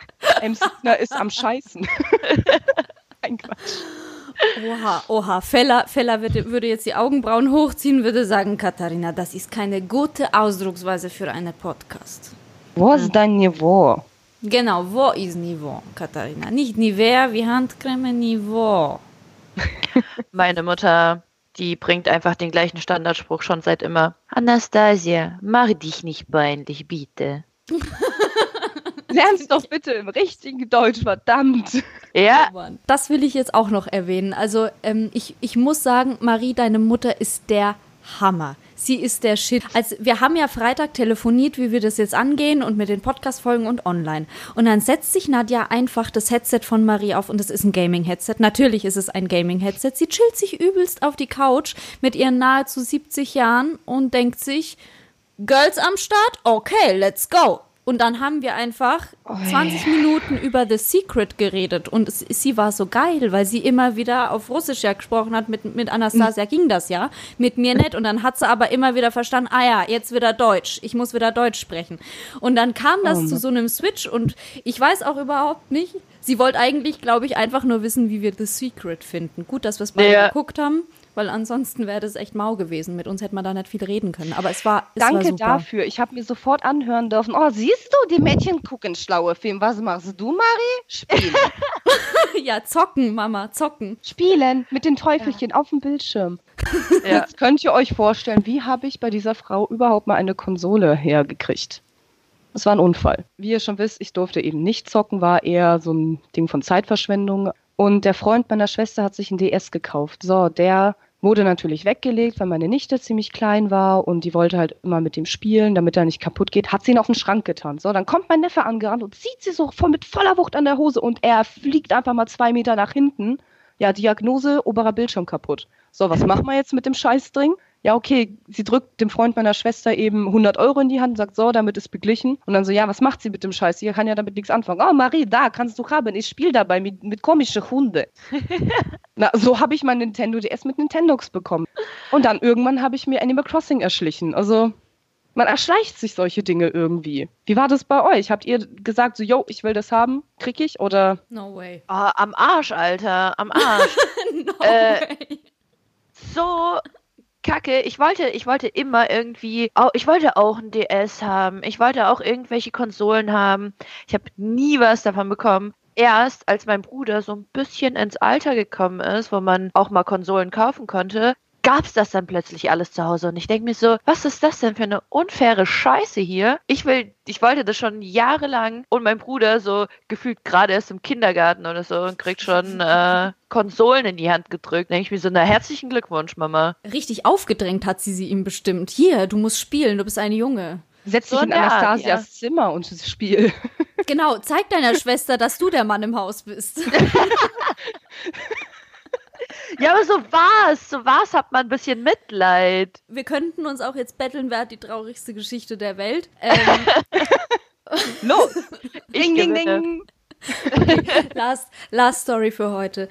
MC 0.43 0.59
Ina 0.83 0.95
ist 0.95 1.13
am 1.13 1.31
Scheißen. 1.31 1.87
Ein 3.23 3.39
Quatsch. 3.39 3.83
Oha, 4.65 5.03
oha. 5.09 5.41
Feller, 5.41 5.87
Feller 5.89 6.21
würde, 6.21 6.45
würde 6.51 6.67
jetzt 6.67 6.87
die 6.87 6.95
Augenbrauen 6.95 7.51
hochziehen, 7.51 8.05
würde 8.05 8.27
sagen, 8.27 8.59
Katharina, 8.59 9.13
das 9.13 9.35
ist 9.35 9.51
keine 9.51 9.81
gute 9.81 10.35
Ausdrucksweise 10.35 11.09
für 11.09 11.31
einen 11.31 11.55
Podcast. 11.55 12.33
Wo 12.75 12.93
ist 12.93 13.11
dein 13.13 13.37
Niveau? 13.37 14.05
Genau, 14.43 14.85
wo 14.91 15.11
ist 15.13 15.37
Niveau, 15.37 15.83
Katharina? 15.95 16.51
Nicht 16.51 16.77
Nivea 16.77 17.33
wie 17.33 17.47
Handcreme, 17.47 18.13
Niveau. 18.13 19.01
Meine 20.33 20.63
Mutter 20.63 21.23
die 21.59 21.77
bringt 21.77 22.09
einfach 22.09 22.35
den 22.35 22.51
gleichen 22.51 22.79
Standardspruch 22.79 23.43
schon 23.43 23.63
seit 23.63 23.83
immer. 23.83 24.15
Anastasia, 24.29 25.39
mach 25.41 25.73
dich 25.73 26.03
nicht 26.05 26.31
peinlich, 26.31 26.87
bitte. 26.87 27.45
Lern's 29.17 29.49
doch 29.49 29.67
bitte 29.67 29.93
im 29.93 30.09
richtigen 30.09 30.69
Deutsch, 30.69 31.03
verdammt. 31.03 31.83
Ja. 32.15 32.51
Das 32.87 33.11
will 33.11 33.25
ich 33.25 33.35
jetzt 33.35 33.55
auch 33.55 33.69
noch 33.69 33.87
erwähnen. 33.87 34.33
Also, 34.33 34.69
ähm, 34.83 35.11
ich, 35.13 35.35
ich 35.41 35.57
muss 35.57 35.83
sagen, 35.83 36.17
Marie, 36.21 36.55
deine 36.55 36.79
Mutter 36.79 37.21
ist 37.21 37.51
der 37.51 37.77
Hammer. 38.21 38.57
Sie 38.75 38.97
ist 38.97 39.25
der 39.25 39.37
Shit. 39.37 39.65
Also 39.73 39.97
wir 39.99 40.21
haben 40.21 40.37
ja 40.37 40.49
Freitag 40.49 40.95
telefoniert, 40.95 41.59
wie 41.59 41.73
wir 41.73 41.81
das 41.81 41.97
jetzt 41.97 42.15
angehen 42.15 42.63
und 42.63 42.77
mit 42.77 42.89
den 42.89 43.01
Podcast-Folgen 43.01 43.67
und 43.67 43.87
online. 43.87 44.27
Und 44.55 44.67
dann 44.67 44.81
setzt 44.81 45.13
sich 45.13 45.29
Nadja 45.29 45.67
einfach 45.71 46.11
das 46.11 46.31
Headset 46.31 46.61
von 46.63 46.85
Marie 46.85 47.15
auf 47.15 47.29
und 47.29 47.41
es 47.41 47.51
ist 47.51 47.65
ein 47.65 47.73
Gaming-Headset. 47.73 48.37
Natürlich 48.39 48.85
ist 48.85 48.97
es 48.97 49.09
ein 49.09 49.29
Gaming-Headset. 49.29 49.93
Sie 49.95 50.07
chillt 50.07 50.37
sich 50.37 50.61
übelst 50.61 51.03
auf 51.03 51.17
die 51.17 51.27
Couch 51.27 51.75
mit 52.01 52.15
ihren 52.15 52.39
nahezu 52.39 52.81
70 52.81 53.35
Jahren 53.35 53.79
und 53.87 54.15
denkt 54.15 54.39
sich, 54.39 54.77
Girls 55.39 55.79
am 55.79 55.97
Start? 55.97 56.39
Okay, 56.45 56.97
let's 56.97 57.29
go. 57.29 57.61
Und 57.89 58.01
dann 58.01 58.19
haben 58.19 58.43
wir 58.43 58.57
einfach 58.57 59.07
Oh, 59.25 59.37
20 59.49 59.87
Minuten 59.87 60.37
über 60.37 60.67
The 60.69 60.77
Secret 60.77 61.39
geredet. 61.39 61.89
Und 61.89 62.09
es, 62.09 62.19
sie 62.29 62.57
war 62.57 62.73
so 62.73 62.87
geil, 62.87 63.31
weil 63.31 63.47
sie 63.47 63.59
immer 63.59 63.95
wieder 63.95 64.33
auf 64.33 64.51
Russisch 64.51 64.83
ja 64.83 64.93
gesprochen 64.93 65.37
hat. 65.37 65.49
Mit, 65.49 65.65
mit 65.77 65.89
Anastasia 65.93 66.47
ging 66.47 66.69
das 66.69 66.89
ja. 66.89 67.11
Mit 67.39 67.59
mir 67.59 67.77
nicht. 67.77 67.95
Und 67.95 68.03
dann 68.03 68.25
hat 68.25 68.39
sie 68.39 68.49
aber 68.49 68.73
immer 68.73 68.97
wieder 68.97 69.13
verstanden, 69.13 69.51
ah 69.53 69.65
ja, 69.65 69.85
jetzt 69.89 70.13
wieder 70.13 70.33
Deutsch. 70.33 70.81
Ich 70.83 70.95
muss 70.95 71.15
wieder 71.15 71.31
Deutsch 71.31 71.61
sprechen. 71.61 72.01
Und 72.41 72.57
dann 72.57 72.75
kam 72.75 72.99
das 73.05 73.19
Oh 73.21 73.27
zu 73.29 73.37
so 73.39 73.47
einem 73.49 73.69
Switch. 73.69 74.07
Und 74.09 74.35
ich 74.65 74.81
weiß 74.81 75.03
auch 75.05 75.17
überhaupt 75.17 75.71
nicht. 75.71 75.95
Sie 76.21 76.41
wollte 76.41 76.59
eigentlich, 76.59 77.01
glaube 77.01 77.25
ich, 77.27 77.37
einfach 77.37 77.63
nur 77.63 77.83
wissen, 77.85 78.11
wie 78.11 78.21
wir 78.21 78.33
The 78.37 78.47
Secret 78.47 79.05
finden. 79.05 79.47
Gut, 79.47 79.65
dass 79.65 79.79
wir 79.79 79.85
es 79.85 79.93
beide 79.93 80.13
Ja. 80.13 80.27
geguckt 80.27 80.59
haben. 80.59 80.83
Weil 81.17 81.31
ansonsten 81.31 81.87
wäre 81.87 82.01
das 82.01 82.15
echt 82.15 82.35
mau 82.35 82.57
gewesen. 82.57 82.95
Mit 82.95 83.09
uns 83.09 83.23
hätte 83.23 83.35
man 83.35 83.43
da 83.43 83.55
nicht 83.55 83.69
viel 83.69 83.83
reden 83.83 84.13
können. 84.13 84.35
Aber 84.35 84.51
es 84.51 84.67
war, 84.67 84.89
es 84.95 85.03
war 85.03 85.13
Danke 85.13 85.29
super. 85.29 85.37
dafür. 85.37 85.85
Ich 85.87 85.99
habe 85.99 86.15
mir 86.15 86.23
sofort 86.23 86.63
anhören 86.63 87.09
dürfen. 87.09 87.35
Oh, 87.35 87.49
siehst 87.49 87.91
du, 87.91 88.15
die 88.15 88.21
Mädchen 88.21 88.63
gucken 88.63 88.95
schlaue 88.95 89.35
Filme. 89.35 89.63
Was 89.63 89.81
machst 89.81 90.21
du, 90.21 90.27
Marie? 90.27 90.83
Spielen. 90.87 91.35
Ja, 92.45 92.63
zocken, 92.63 93.15
Mama, 93.15 93.51
zocken. 93.51 93.97
Spielen 94.03 94.67
mit 94.71 94.85
den 94.85 94.95
Teufelchen 94.97 95.53
auf 95.53 95.71
dem 95.71 95.81
Bildschirm. 95.81 96.39
Ja. 97.03 97.21
Jetzt 97.21 97.39
könnt 97.39 97.65
ihr 97.65 97.73
euch 97.73 97.95
vorstellen, 97.95 98.45
wie 98.45 98.61
habe 98.61 98.87
ich 98.87 99.01
bei 99.01 99.09
dieser 99.09 99.35
Frau 99.35 99.67
überhaupt 99.69 100.07
mal 100.07 100.17
eine 100.17 100.35
Konsole 100.35 100.95
hergekriegt? 100.95 101.83
Es 102.53 102.67
war 102.67 102.75
ein 102.75 102.81
Unfall. 102.81 103.25
Wie 103.39 103.51
ihr 103.51 103.61
schon 103.61 103.79
wisst, 103.79 104.01
ich 104.01 104.13
durfte 104.13 104.41
eben 104.43 104.63
nicht 104.63 104.91
zocken, 104.91 105.23
war 105.23 105.45
eher 105.45 105.81
so 105.81 105.95
ein 105.95 106.21
Ding 106.37 106.47
von 106.47 106.61
Zeitverschwendung. 106.61 107.53
Und 107.77 108.05
der 108.05 108.15
Freund 108.15 108.51
meiner 108.51 108.67
Schwester 108.67 109.03
hat 109.03 109.15
sich 109.15 109.31
einen 109.31 109.39
DS 109.39 109.71
gekauft. 109.71 110.23
So, 110.23 110.49
der 110.51 110.95
wurde 111.21 111.45
natürlich 111.45 111.85
weggelegt, 111.85 112.39
weil 112.39 112.47
meine 112.47 112.69
Nichte 112.69 113.01
ziemlich 113.01 113.33
klein 113.33 113.71
war 113.71 114.07
und 114.07 114.25
die 114.25 114.35
wollte 114.35 114.59
halt 114.59 114.77
immer 114.83 115.01
mit 115.01 115.17
dem 115.17 115.27
spielen, 115.27 115.75
damit 115.75 115.97
er 115.97 116.05
nicht 116.05 116.21
kaputt 116.21 116.53
geht. 116.53 116.73
Hat 116.73 116.85
sie 116.85 116.93
ihn 116.93 116.99
auf 116.99 117.07
den 117.07 117.15
Schrank 117.15 117.45
getan. 117.45 117.79
So, 117.79 117.93
dann 117.93 118.07
kommt 118.07 118.29
mein 118.29 118.41
Neffe 118.41 118.65
angerannt 118.65 119.03
und 119.03 119.15
zieht 119.15 119.41
sie 119.41 119.53
so 119.53 119.71
voll 119.71 119.91
mit 119.91 120.05
voller 120.05 120.37
Wucht 120.37 120.57
an 120.57 120.65
der 120.65 120.77
Hose 120.77 121.01
und 121.01 121.19
er 121.23 121.45
fliegt 121.45 121.93
einfach 121.93 122.13
mal 122.13 122.27
zwei 122.27 122.53
Meter 122.53 122.77
nach 122.77 122.93
hinten. 122.93 123.39
Ja, 123.79 123.93
Diagnose, 123.93 124.67
oberer 124.67 124.93
Bildschirm 124.93 125.27
kaputt. 125.27 125.69
So, 125.91 126.09
was 126.11 126.25
machen 126.25 126.47
wir 126.47 126.55
jetzt 126.55 126.73
mit 126.73 126.87
dem 126.87 126.95
Scheißdring? 126.95 127.55
Ja, 127.87 127.95
okay, 127.95 128.37
sie 128.49 128.65
drückt 128.65 129.01
dem 129.01 129.11
Freund 129.11 129.37
meiner 129.37 129.55
Schwester 129.55 129.95
eben 129.97 130.27
100 130.27 130.57
Euro 130.59 130.81
in 130.81 130.89
die 130.89 131.01
Hand 131.01 131.11
und 131.11 131.17
sagt, 131.19 131.37
so, 131.37 131.53
damit 131.53 131.77
ist 131.77 131.89
beglichen. 131.91 132.37
Und 132.45 132.53
dann 132.53 132.65
so, 132.65 132.73
ja, 132.73 132.89
was 132.89 133.01
macht 133.01 133.23
sie 133.23 133.31
mit 133.31 133.45
dem 133.45 133.53
Scheiß? 133.53 133.79
Sie 133.79 133.87
kann 133.93 134.09
ja 134.09 134.17
damit 134.17 134.35
nichts 134.35 134.51
anfangen. 134.51 134.81
Oh, 134.85 134.93
Marie, 134.93 135.25
da, 135.25 135.51
kannst 135.51 135.79
du 135.79 135.89
haben. 135.89 136.17
Ich 136.17 136.27
spiele 136.27 136.51
dabei 136.51 136.81
mit, 136.81 137.05
mit 137.05 137.23
komischen 137.23 137.71
Hunde. 137.71 138.09
Na, 139.15 139.31
so 139.35 139.61
habe 139.61 139.77
ich 139.77 139.85
mein 139.85 139.99
Nintendo 139.99 140.41
DS 140.41 140.65
mit 140.65 140.79
Nintendox 140.79 141.31
bekommen. 141.31 141.67
Und 142.11 142.25
dann 142.25 142.41
irgendwann 142.41 142.83
habe 142.83 142.97
ich 142.97 143.07
mir 143.07 143.23
Animal 143.23 143.45
Crossing 143.45 143.81
erschlichen. 143.83 144.35
Also, 144.35 144.73
man 145.35 145.47
erschleicht 145.47 145.97
sich 145.97 146.15
solche 146.15 146.43
Dinge 146.43 146.67
irgendwie. 146.67 147.29
Wie 147.45 147.55
war 147.55 147.69
das 147.69 147.85
bei 147.85 148.03
euch? 148.03 148.33
Habt 148.33 148.47
ihr 148.47 148.67
gesagt, 148.67 149.17
so, 149.17 149.23
yo, 149.23 149.45
ich 149.47 149.63
will 149.63 149.75
das 149.75 149.93
haben, 149.93 150.25
krieg 150.41 150.59
ich? 150.59 150.81
Oder 150.81 151.19
No 151.29 151.55
way. 151.55 151.85
Oh, 151.89 152.11
am 152.17 152.35
Arsch, 152.35 152.73
Alter, 152.73 153.39
am 153.39 153.53
Arsch. 153.53 153.97
No 154.45 154.53
Äh, 154.65 155.01
way. 155.03 155.39
so 156.35 156.79
kacke. 157.47 157.81
Ich 157.83 157.99
wollte, 157.99 158.29
ich 158.29 158.47
wollte 158.47 158.67
immer 158.67 159.11
irgendwie, 159.11 159.71
ich 159.95 160.07
wollte 160.07 160.37
auch 160.37 160.59
ein 160.59 160.71
DS 160.71 161.23
haben. 161.23 161.63
Ich 161.63 161.79
wollte 161.81 162.09
auch 162.09 162.21
irgendwelche 162.21 162.73
Konsolen 162.73 163.33
haben. 163.33 163.75
Ich 164.07 164.15
habe 164.15 164.25
nie 164.37 164.81
was 164.81 165.03
davon 165.03 165.29
bekommen. 165.29 165.73
Erst 165.95 166.49
als 166.49 166.67
mein 166.67 166.83
Bruder 166.83 167.23
so 167.23 167.35
ein 167.37 167.47
bisschen 167.53 167.97
ins 167.97 168.17
Alter 168.17 168.55
gekommen 168.55 169.01
ist, 169.01 169.33
wo 169.33 169.41
man 169.41 169.71
auch 169.73 169.91
mal 169.91 170.05
Konsolen 170.05 170.51
kaufen 170.51 170.87
konnte, 170.87 171.35
gab's 171.67 171.93
das 171.93 172.11
dann 172.11 172.29
plötzlich 172.29 172.71
alles 172.71 172.93
zu 172.93 173.03
Hause. 173.03 173.27
Und 173.27 173.37
ich 173.37 173.49
denke 173.49 173.65
mir 173.65 173.75
so, 173.75 173.97
was 174.05 174.25
ist 174.25 174.45
das 174.45 174.61
denn 174.61 174.77
für 174.77 174.85
eine 174.85 175.01
unfaire 175.09 175.67
Scheiße 175.67 176.21
hier? 176.21 176.61
Ich 176.69 176.85
will, 176.85 177.13
ich 177.27 177.43
wollte 177.43 177.65
das 177.65 177.77
schon 177.77 178.03
jahrelang 178.03 178.85
und 178.89 179.03
mein 179.03 179.19
Bruder 179.19 179.59
so 179.59 179.87
gefühlt 180.07 180.45
gerade 180.45 180.75
erst 180.75 180.93
im 180.93 181.03
Kindergarten 181.03 181.67
oder 181.67 181.83
so 181.83 182.03
und 182.03 182.21
kriegt 182.21 182.41
schon 182.41 182.81
äh, 182.81 183.33
Konsolen 183.49 184.07
in 184.07 184.17
die 184.17 184.31
Hand 184.31 184.49
gedrückt. 184.49 184.91
Denke 184.91 185.03
ich 185.03 185.11
mir 185.11 185.19
so, 185.19 185.29
na 185.29 185.41
herzlichen 185.41 185.91
Glückwunsch, 185.91 186.37
Mama. 186.37 186.77
Richtig 186.85 187.27
aufgedrängt 187.27 187.85
hat 187.85 188.01
sie 188.01 188.15
sie 188.15 188.29
ihm 188.29 188.45
bestimmt. 188.45 188.91
Hier, 188.91 189.27
du 189.27 189.37
musst 189.37 189.59
spielen, 189.59 189.99
du 189.99 190.05
bist 190.05 190.21
eine 190.21 190.37
Junge. 190.37 190.85
setz 191.05 191.31
dich 191.31 191.39
So 191.39 191.45
in 191.45 191.51
der 191.51 191.65
Art, 191.65 191.83
Anastasias 191.83 192.33
Zimmer 192.35 192.73
und 192.73 192.87
spiel. 192.87 193.53
Genau, 194.07 194.39
zeig 194.39 194.71
deiner 194.71 194.95
Schwester, 194.95 195.37
dass 195.37 195.59
du 195.59 195.69
der 195.69 195.83
Mann 195.83 196.05
im 196.05 196.15
Haus 196.15 196.45
bist. 196.45 196.81
Ja, 199.79 199.93
aber 199.93 200.05
so 200.05 200.15
war's. 200.31 200.91
So 200.91 201.05
war's, 201.05 201.33
hat 201.33 201.53
man 201.53 201.67
ein 201.67 201.69
bisschen 201.69 202.03
Mitleid. 202.03 203.01
Wir 203.09 203.25
könnten 203.25 203.67
uns 203.67 203.81
auch 203.81 203.95
jetzt 203.95 204.19
betteln, 204.19 204.51
wer 204.51 204.61
hat 204.61 204.71
die 204.71 204.79
traurigste 204.79 205.35
Geschichte 205.35 205.77
der 205.77 205.97
Welt. 205.97 206.29
Ähm, 206.41 206.59
Los! 208.23 208.55
Ding, 209.09 209.35
ding, 209.35 209.55
ding! 209.55 210.03
last, 211.35 211.69
last 211.91 212.23
Story 212.23 212.51
für 212.51 212.73
heute. 212.73 213.09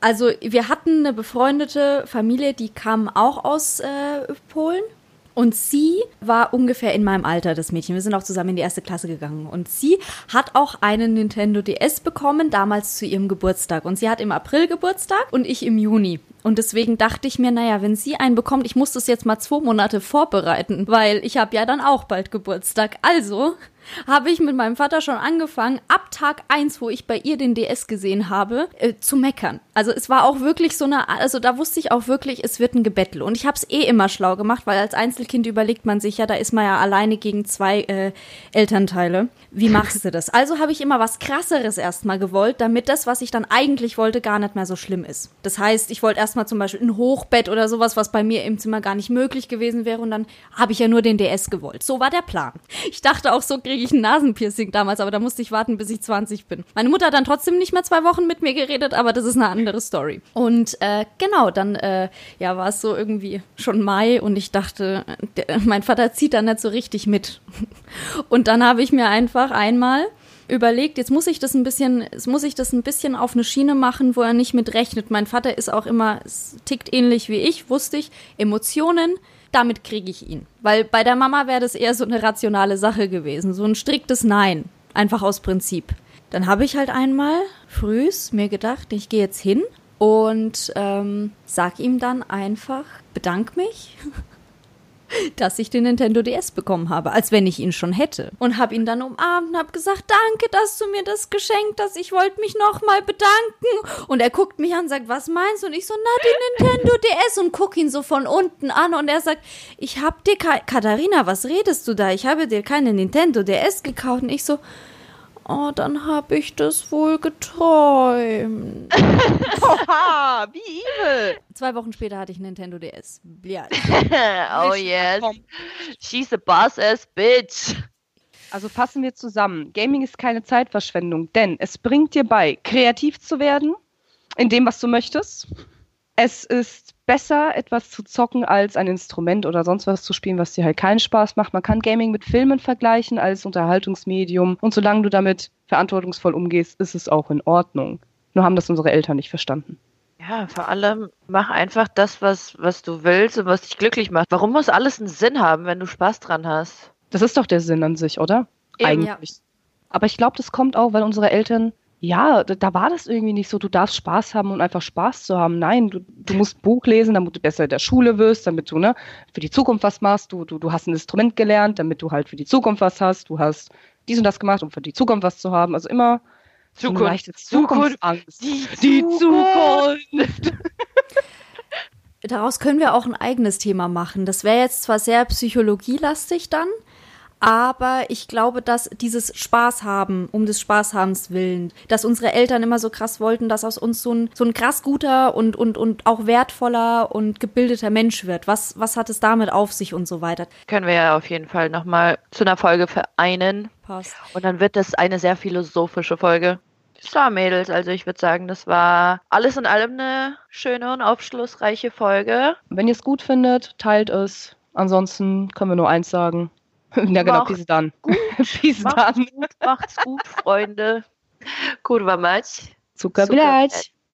Also, 0.00 0.30
wir 0.40 0.68
hatten 0.68 1.00
eine 1.00 1.12
befreundete 1.12 2.04
Familie, 2.06 2.54
die 2.54 2.70
kam 2.70 3.08
auch 3.08 3.44
aus 3.44 3.80
äh, 3.80 4.26
Polen. 4.48 4.82
Und 5.34 5.54
sie 5.54 6.02
war 6.20 6.52
ungefähr 6.52 6.94
in 6.94 7.04
meinem 7.04 7.24
Alter, 7.24 7.54
das 7.54 7.72
Mädchen. 7.72 7.94
Wir 7.94 8.02
sind 8.02 8.14
auch 8.14 8.22
zusammen 8.22 8.50
in 8.50 8.56
die 8.56 8.62
erste 8.62 8.82
Klasse 8.82 9.08
gegangen. 9.08 9.46
Und 9.46 9.68
sie 9.68 9.98
hat 10.32 10.54
auch 10.54 10.76
einen 10.80 11.14
Nintendo 11.14 11.62
DS 11.62 12.00
bekommen, 12.00 12.50
damals 12.50 12.98
zu 12.98 13.06
ihrem 13.06 13.28
Geburtstag. 13.28 13.84
Und 13.84 13.98
sie 13.98 14.10
hat 14.10 14.20
im 14.20 14.32
April 14.32 14.68
Geburtstag 14.68 15.26
und 15.30 15.46
ich 15.46 15.64
im 15.64 15.78
Juni. 15.78 16.20
Und 16.42 16.58
deswegen 16.58 16.98
dachte 16.98 17.28
ich 17.28 17.38
mir, 17.38 17.50
naja, 17.52 17.82
wenn 17.82 17.96
sie 17.96 18.16
einen 18.16 18.34
bekommt, 18.34 18.66
ich 18.66 18.76
muss 18.76 18.92
das 18.92 19.06
jetzt 19.06 19.24
mal 19.24 19.38
zwei 19.38 19.60
Monate 19.60 20.00
vorbereiten, 20.00 20.86
weil 20.88 21.24
ich 21.24 21.36
habe 21.36 21.56
ja 21.56 21.64
dann 21.66 21.80
auch 21.80 22.04
bald 22.04 22.30
Geburtstag. 22.30 22.98
Also 23.02 23.54
habe 24.06 24.30
ich 24.30 24.40
mit 24.40 24.56
meinem 24.56 24.76
Vater 24.76 25.00
schon 25.00 25.16
angefangen, 25.16 25.80
ab 25.88 26.10
Tag 26.10 26.42
eins, 26.48 26.80
wo 26.80 26.90
ich 26.90 27.06
bei 27.06 27.18
ihr 27.18 27.36
den 27.36 27.54
DS 27.54 27.86
gesehen 27.86 28.28
habe, 28.28 28.68
äh, 28.78 28.94
zu 29.00 29.16
meckern. 29.16 29.60
Also 29.74 29.90
es 29.90 30.08
war 30.08 30.24
auch 30.24 30.40
wirklich 30.40 30.76
so 30.76 30.84
eine, 30.84 31.08
also 31.08 31.38
da 31.38 31.56
wusste 31.58 31.80
ich 31.80 31.92
auch 31.92 32.06
wirklich, 32.06 32.44
es 32.44 32.60
wird 32.60 32.74
ein 32.74 32.82
Gebettel. 32.82 33.22
Und 33.22 33.36
ich 33.36 33.46
habe 33.46 33.56
es 33.56 33.68
eh 33.70 33.82
immer 33.82 34.08
schlau 34.08 34.36
gemacht, 34.36 34.62
weil 34.66 34.78
als 34.78 34.94
Einzelkind 34.94 35.46
überlegt 35.46 35.86
man 35.86 36.00
sich 36.00 36.18
ja, 36.18 36.26
da 36.26 36.34
ist 36.34 36.52
man 36.52 36.64
ja 36.64 36.78
alleine 36.78 37.16
gegen 37.16 37.44
zwei 37.44 37.80
äh, 37.82 38.12
Elternteile. 38.52 39.28
Wie 39.50 39.68
machst 39.68 40.04
du 40.04 40.10
das? 40.10 40.28
Also 40.30 40.58
habe 40.58 40.72
ich 40.72 40.80
immer 40.80 41.00
was 41.00 41.18
krasseres 41.18 41.78
erstmal 41.78 42.18
gewollt, 42.18 42.60
damit 42.60 42.88
das, 42.88 43.06
was 43.06 43.22
ich 43.22 43.30
dann 43.30 43.46
eigentlich 43.46 43.98
wollte, 43.98 44.20
gar 44.20 44.38
nicht 44.38 44.54
mehr 44.54 44.66
so 44.66 44.76
schlimm 44.76 45.04
ist. 45.04 45.30
Das 45.42 45.58
heißt, 45.58 45.90
ich 45.90 46.02
wollte 46.02 46.20
erstmal 46.20 46.46
zum 46.46 46.58
Beispiel 46.58 46.82
ein 46.82 46.96
Hochbett 46.96 47.48
oder 47.48 47.68
sowas, 47.68 47.96
was 47.96 48.12
bei 48.12 48.22
mir 48.22 48.44
im 48.44 48.58
Zimmer 48.58 48.80
gar 48.80 48.94
nicht 48.94 49.10
möglich 49.10 49.48
gewesen 49.48 49.84
wäre. 49.84 50.00
Und 50.00 50.10
dann 50.10 50.26
habe 50.54 50.72
ich 50.72 50.78
ja 50.78 50.88
nur 50.88 51.02
den 51.02 51.18
DS 51.18 51.50
gewollt. 51.50 51.82
So 51.82 52.00
war 52.00 52.10
der 52.10 52.22
Plan. 52.22 52.52
Ich 52.90 53.00
dachte 53.00 53.32
auch, 53.32 53.42
so 53.42 53.58
kriege 53.72 53.84
ich 53.84 53.92
ein 53.92 54.02
Nasenpiercing 54.02 54.70
damals, 54.70 55.00
aber 55.00 55.10
da 55.10 55.18
musste 55.18 55.40
ich 55.40 55.50
warten, 55.50 55.78
bis 55.78 55.88
ich 55.88 56.02
20 56.02 56.44
bin. 56.44 56.62
Meine 56.74 56.90
Mutter 56.90 57.06
hat 57.06 57.14
dann 57.14 57.24
trotzdem 57.24 57.56
nicht 57.56 57.72
mehr 57.72 57.82
zwei 57.82 58.04
Wochen 58.04 58.26
mit 58.26 58.42
mir 58.42 58.52
geredet, 58.52 58.92
aber 58.92 59.14
das 59.14 59.24
ist 59.24 59.36
eine 59.36 59.48
andere 59.48 59.80
Story. 59.80 60.20
Und 60.34 60.76
äh, 60.80 61.06
genau, 61.16 61.50
dann 61.50 61.74
äh, 61.76 62.10
ja, 62.38 62.58
war 62.58 62.68
es 62.68 62.82
so 62.82 62.94
irgendwie 62.94 63.40
schon 63.56 63.80
Mai 63.80 64.20
und 64.20 64.36
ich 64.36 64.50
dachte, 64.50 65.06
der, 65.38 65.58
mein 65.64 65.82
Vater 65.82 66.12
zieht 66.12 66.34
da 66.34 66.42
nicht 66.42 66.60
so 66.60 66.68
richtig 66.68 67.06
mit. 67.06 67.40
Und 68.28 68.46
dann 68.46 68.62
habe 68.62 68.82
ich 68.82 68.92
mir 68.92 69.08
einfach 69.08 69.50
einmal 69.50 70.04
überlegt, 70.48 70.98
jetzt 70.98 71.10
muss 71.10 71.26
ich 71.26 71.38
das 71.38 71.54
ein 71.54 71.62
bisschen, 71.62 72.02
jetzt 72.12 72.26
muss 72.26 72.42
ich 72.42 72.54
das 72.54 72.74
ein 72.74 72.82
bisschen 72.82 73.16
auf 73.16 73.32
eine 73.32 73.44
Schiene 73.44 73.74
machen, 73.74 74.16
wo 74.16 74.20
er 74.20 74.34
nicht 74.34 74.52
mit 74.52 74.74
rechnet. 74.74 75.10
Mein 75.10 75.24
Vater 75.24 75.56
ist 75.56 75.72
auch 75.72 75.86
immer, 75.86 76.20
tickt 76.66 76.92
ähnlich 76.92 77.30
wie 77.30 77.40
ich, 77.40 77.70
wusste 77.70 77.96
ich, 77.96 78.10
Emotionen, 78.36 79.14
damit 79.52 79.84
kriege 79.84 80.10
ich 80.10 80.28
ihn. 80.28 80.46
Weil 80.60 80.84
bei 80.84 81.04
der 81.04 81.16
Mama 81.16 81.46
wäre 81.46 81.60
das 81.60 81.74
eher 81.74 81.94
so 81.94 82.04
eine 82.04 82.22
rationale 82.22 82.76
Sache 82.78 83.08
gewesen, 83.08 83.54
so 83.54 83.64
ein 83.64 83.74
striktes 83.74 84.24
Nein, 84.24 84.64
einfach 84.94 85.22
aus 85.22 85.40
Prinzip. 85.40 85.94
Dann 86.30 86.46
habe 86.46 86.64
ich 86.64 86.76
halt 86.76 86.90
einmal 86.90 87.36
frühs 87.68 88.32
mir 88.32 88.48
gedacht, 88.48 88.92
ich 88.92 89.08
gehe 89.08 89.20
jetzt 89.20 89.40
hin 89.40 89.62
und 89.98 90.72
ähm, 90.74 91.32
sag 91.44 91.78
ihm 91.78 91.98
dann 91.98 92.22
einfach, 92.22 92.84
bedank 93.14 93.56
mich 93.56 93.96
dass 95.36 95.58
ich 95.58 95.70
den 95.70 95.84
Nintendo 95.84 96.22
DS 96.22 96.50
bekommen 96.50 96.88
habe, 96.88 97.12
als 97.12 97.32
wenn 97.32 97.46
ich 97.46 97.58
ihn 97.58 97.72
schon 97.72 97.92
hätte. 97.92 98.30
Und 98.38 98.58
habe 98.58 98.74
ihn 98.74 98.86
dann 98.86 99.02
umarmt 99.02 99.50
und 99.50 99.56
habe 99.56 99.72
gesagt, 99.72 100.04
danke, 100.08 100.46
dass 100.50 100.78
du 100.78 100.86
mir 100.90 101.02
das 101.04 101.30
geschenkt 101.30 101.80
hast. 101.80 101.96
Ich 101.96 102.12
wollte 102.12 102.40
mich 102.40 102.54
nochmal 102.56 103.02
bedanken. 103.02 104.06
Und 104.08 104.20
er 104.20 104.30
guckt 104.30 104.58
mich 104.58 104.74
an 104.74 104.80
und 104.80 104.88
sagt, 104.88 105.08
was 105.08 105.28
meinst 105.28 105.62
du? 105.62 105.68
Und 105.68 105.74
ich 105.74 105.86
so, 105.86 105.94
na, 105.96 106.64
den 106.64 106.66
Nintendo 106.68 106.96
DS 106.96 107.38
und 107.38 107.52
guck 107.52 107.76
ihn 107.76 107.90
so 107.90 108.02
von 108.02 108.26
unten 108.26 108.70
an. 108.70 108.94
Und 108.94 109.08
er 109.08 109.20
sagt, 109.20 109.44
ich 109.78 110.00
hab 110.00 110.24
dir, 110.24 110.36
Ka 110.36 110.58
Katharina, 110.60 111.26
was 111.26 111.46
redest 111.46 111.86
du 111.88 111.94
da? 111.94 112.10
Ich 112.10 112.26
habe 112.26 112.46
dir 112.46 112.62
keine 112.62 112.92
Nintendo 112.92 113.42
DS 113.42 113.82
gekauft. 113.82 114.22
Und 114.22 114.30
ich 114.30 114.44
so, 114.44 114.58
oh, 115.48 115.70
dann 115.74 116.06
habe 116.06 116.36
ich 116.36 116.54
das 116.54 116.90
wohl 116.92 117.18
geträumt. 117.18 118.92
Oha, 119.62 120.46
wie 120.52 120.58
evil! 120.58 121.38
Zwei 121.54 121.74
Wochen 121.74 121.92
später 121.92 122.18
hatte 122.18 122.32
ich 122.32 122.38
einen 122.38 122.46
Nintendo 122.46 122.78
DS. 122.78 123.20
Ja, 123.44 123.68
oh 124.70 124.74
yes. 124.74 125.22
She's 126.00 126.32
a 126.32 126.36
boss 126.36 126.78
ass 126.78 127.06
bitch. 127.14 127.74
Also 128.50 128.68
fassen 128.68 129.02
wir 129.02 129.14
zusammen. 129.14 129.72
Gaming 129.72 130.02
ist 130.02 130.18
keine 130.18 130.42
Zeitverschwendung, 130.42 131.32
denn 131.32 131.56
es 131.58 131.78
bringt 131.78 132.14
dir 132.14 132.24
bei, 132.24 132.58
kreativ 132.62 133.18
zu 133.18 133.38
werden 133.38 133.74
in 134.36 134.48
dem, 134.48 134.66
was 134.66 134.78
du 134.80 134.88
möchtest. 134.88 135.48
Es 136.16 136.44
ist 136.44 136.94
besser, 137.06 137.56
etwas 137.56 137.90
zu 137.90 138.02
zocken, 138.02 138.44
als 138.44 138.76
ein 138.76 138.86
Instrument 138.86 139.46
oder 139.46 139.64
sonst 139.64 139.86
was 139.86 140.02
zu 140.02 140.12
spielen, 140.12 140.38
was 140.38 140.52
dir 140.52 140.64
halt 140.64 140.76
keinen 140.76 140.98
Spaß 140.98 141.36
macht. 141.36 141.52
Man 141.52 141.62
kann 141.62 141.80
Gaming 141.80 142.10
mit 142.10 142.24
Filmen 142.24 142.58
vergleichen 142.58 143.18
als 143.18 143.46
Unterhaltungsmedium. 143.46 144.58
Und 144.60 144.74
solange 144.74 145.02
du 145.02 145.08
damit 145.08 145.50
verantwortungsvoll 145.66 146.34
umgehst, 146.34 146.78
ist 146.80 146.94
es 146.94 147.08
auch 147.08 147.30
in 147.30 147.40
Ordnung. 147.42 148.00
Nur 148.34 148.44
haben 148.44 148.56
das 148.56 148.68
unsere 148.68 148.92
Eltern 148.92 149.16
nicht 149.16 149.30
verstanden. 149.30 149.78
Ja, 150.28 150.46
vor 150.46 150.68
allem 150.68 151.10
mach 151.26 151.50
einfach 151.50 151.88
das, 151.88 152.22
was, 152.22 152.56
was 152.58 152.82
du 152.82 153.02
willst 153.02 153.38
und 153.38 153.46
was 153.46 153.62
dich 153.62 153.76
glücklich 153.76 154.10
macht. 154.10 154.26
Warum 154.30 154.52
muss 154.52 154.68
alles 154.68 155.00
einen 155.00 155.08
Sinn 155.08 155.40
haben, 155.40 155.64
wenn 155.64 155.80
du 155.80 155.86
Spaß 155.86 156.20
dran 156.20 156.46
hast? 156.46 156.92
Das 157.10 157.22
ist 157.22 157.36
doch 157.36 157.46
der 157.46 157.60
Sinn 157.60 157.82
an 157.82 157.96
sich, 157.96 158.20
oder? 158.20 158.46
Eben, 158.78 158.90
Eigentlich. 158.90 159.30
Ja. 159.30 159.36
Aber 159.90 160.06
ich 160.06 160.16
glaube, 160.16 160.36
das 160.36 160.52
kommt 160.52 160.76
auch, 160.76 160.92
weil 160.92 161.02
unsere 161.02 161.30
Eltern, 161.30 161.72
ja, 162.04 162.42
da, 162.42 162.56
da, 162.56 162.74
war 162.74 162.90
das 162.90 163.06
irgendwie 163.06 163.32
nicht 163.32 163.48
so, 163.48 163.58
du 163.58 163.68
darfst 163.68 163.94
Spaß 163.94 164.34
haben 164.34 164.50
und 164.50 164.60
einfach 164.60 164.82
Spaß 164.82 165.22
zu 165.22 165.38
haben. 165.38 165.60
Nein, 165.60 165.88
du, 165.88 166.00
du 166.08 166.34
musst 166.34 166.60
Buch 166.60 166.84
lesen, 166.84 167.14
damit 167.14 167.36
du 167.36 167.38
besser 167.38 167.62
in 167.62 167.70
der 167.70 167.78
Schule 167.78 168.18
wirst, 168.18 168.44
damit 168.44 168.72
du 168.72 168.80
ne, 168.80 168.96
für 169.32 169.38
die 169.38 169.50
Zukunft 169.50 169.84
was 169.84 170.00
machst. 170.00 170.32
Du, 170.32 170.44
du, 170.44 170.58
du 170.58 170.72
hast 170.72 170.88
ein 170.88 170.94
Instrument 170.94 171.36
gelernt, 171.36 171.78
damit 171.78 172.02
du 172.02 172.10
halt 172.10 172.28
für 172.28 172.34
die 172.34 172.44
Zukunft 172.44 172.80
was 172.80 173.00
hast. 173.00 173.30
Du 173.30 173.38
hast 173.38 173.70
dies 174.08 174.18
und 174.18 174.24
das 174.24 174.40
gemacht, 174.40 174.64
um 174.64 174.72
für 174.72 174.80
die 174.80 174.92
Zukunft 174.92 175.22
was 175.22 175.38
zu 175.38 175.52
haben. 175.52 175.74
Also 175.74 175.88
immer 175.88 176.20
Zukunft. 176.74 177.38
So 177.38 177.60
Zukunftsangst. 177.60 178.42
Die, 178.42 178.66
die 178.82 179.04
Zukunft. 179.20 180.52
Daraus 182.22 182.58
können 182.58 182.80
wir 182.80 182.94
auch 182.94 183.06
ein 183.06 183.14
eigenes 183.14 183.58
Thema 183.58 183.86
machen. 183.86 184.26
Das 184.26 184.42
wäre 184.42 184.58
jetzt 184.58 184.82
zwar 184.82 184.98
sehr 184.98 185.24
psychologielastig 185.26 186.50
dann, 186.50 186.66
aber 187.42 188.04
ich 188.08 188.28
glaube, 188.28 188.62
dass 188.62 188.88
dieses 188.88 189.36
Spaß 189.36 189.82
haben, 189.82 190.28
um 190.30 190.46
des 190.46 190.60
Spaßhabens 190.60 191.32
willen, 191.32 191.72
dass 191.88 192.04
unsere 192.04 192.32
Eltern 192.32 192.62
immer 192.62 192.78
so 192.78 192.88
krass 192.88 193.18
wollten, 193.18 193.48
dass 193.48 193.64
aus 193.64 193.78
uns 193.78 194.00
so 194.00 194.14
ein, 194.14 194.30
so 194.32 194.44
ein 194.44 194.54
krass 194.54 194.84
guter 194.84 195.34
und, 195.34 195.56
und, 195.56 195.76
und 195.76 196.06
auch 196.06 196.26
wertvoller 196.26 197.12
und 197.12 197.40
gebildeter 197.40 197.90
Mensch 197.90 198.26
wird. 198.26 198.46
Was, 198.46 198.78
was 198.78 198.96
hat 198.96 199.10
es 199.10 199.18
damit 199.18 199.52
auf 199.52 199.72
sich 199.72 199.92
und 199.92 200.06
so 200.06 200.20
weiter? 200.20 200.46
Können 200.68 200.86
wir 200.86 200.94
ja 200.94 201.16
auf 201.16 201.28
jeden 201.28 201.48
Fall 201.48 201.68
nochmal 201.68 202.18
zu 202.30 202.44
einer 202.44 202.56
Folge 202.56 202.86
vereinen. 202.86 203.70
Passt. 203.82 204.14
Und 204.34 204.44
dann 204.44 204.60
wird 204.60 204.76
das 204.76 204.94
eine 204.94 205.18
sehr 205.18 205.34
philosophische 205.34 206.16
Folge. 206.16 206.60
So, 207.00 207.18
Mädels, 207.28 207.68
also 207.68 207.90
ich 207.90 208.06
würde 208.06 208.20
sagen, 208.20 208.46
das 208.46 208.68
war 208.68 209.20
alles 209.28 209.56
in 209.56 209.66
allem 209.66 209.94
eine 209.94 210.36
schöne 210.48 210.92
und 210.92 211.02
aufschlussreiche 211.02 211.90
Folge. 211.90 212.54
Wenn 212.70 212.86
ihr 212.86 212.92
es 212.92 213.02
gut 213.02 213.20
findet, 213.20 213.76
teilt 213.78 214.10
es. 214.10 214.54
Ansonsten 214.74 215.48
können 215.48 215.72
wir 215.72 215.76
nur 215.76 215.88
eins 215.88 216.08
sagen. 216.08 216.52
Ja, 216.96 217.22
genau, 217.22 217.44
bis 217.44 217.64
dann. 217.66 217.92
Bis 218.62 218.82
dann. 218.82 219.26
Macht's 219.64 219.96
gut, 219.96 220.26
Freunde. 220.26 221.04
Kurwa 221.82 222.16
mać. 222.16 222.74
Zucker, 222.94 223.26
Zucker 223.26 223.68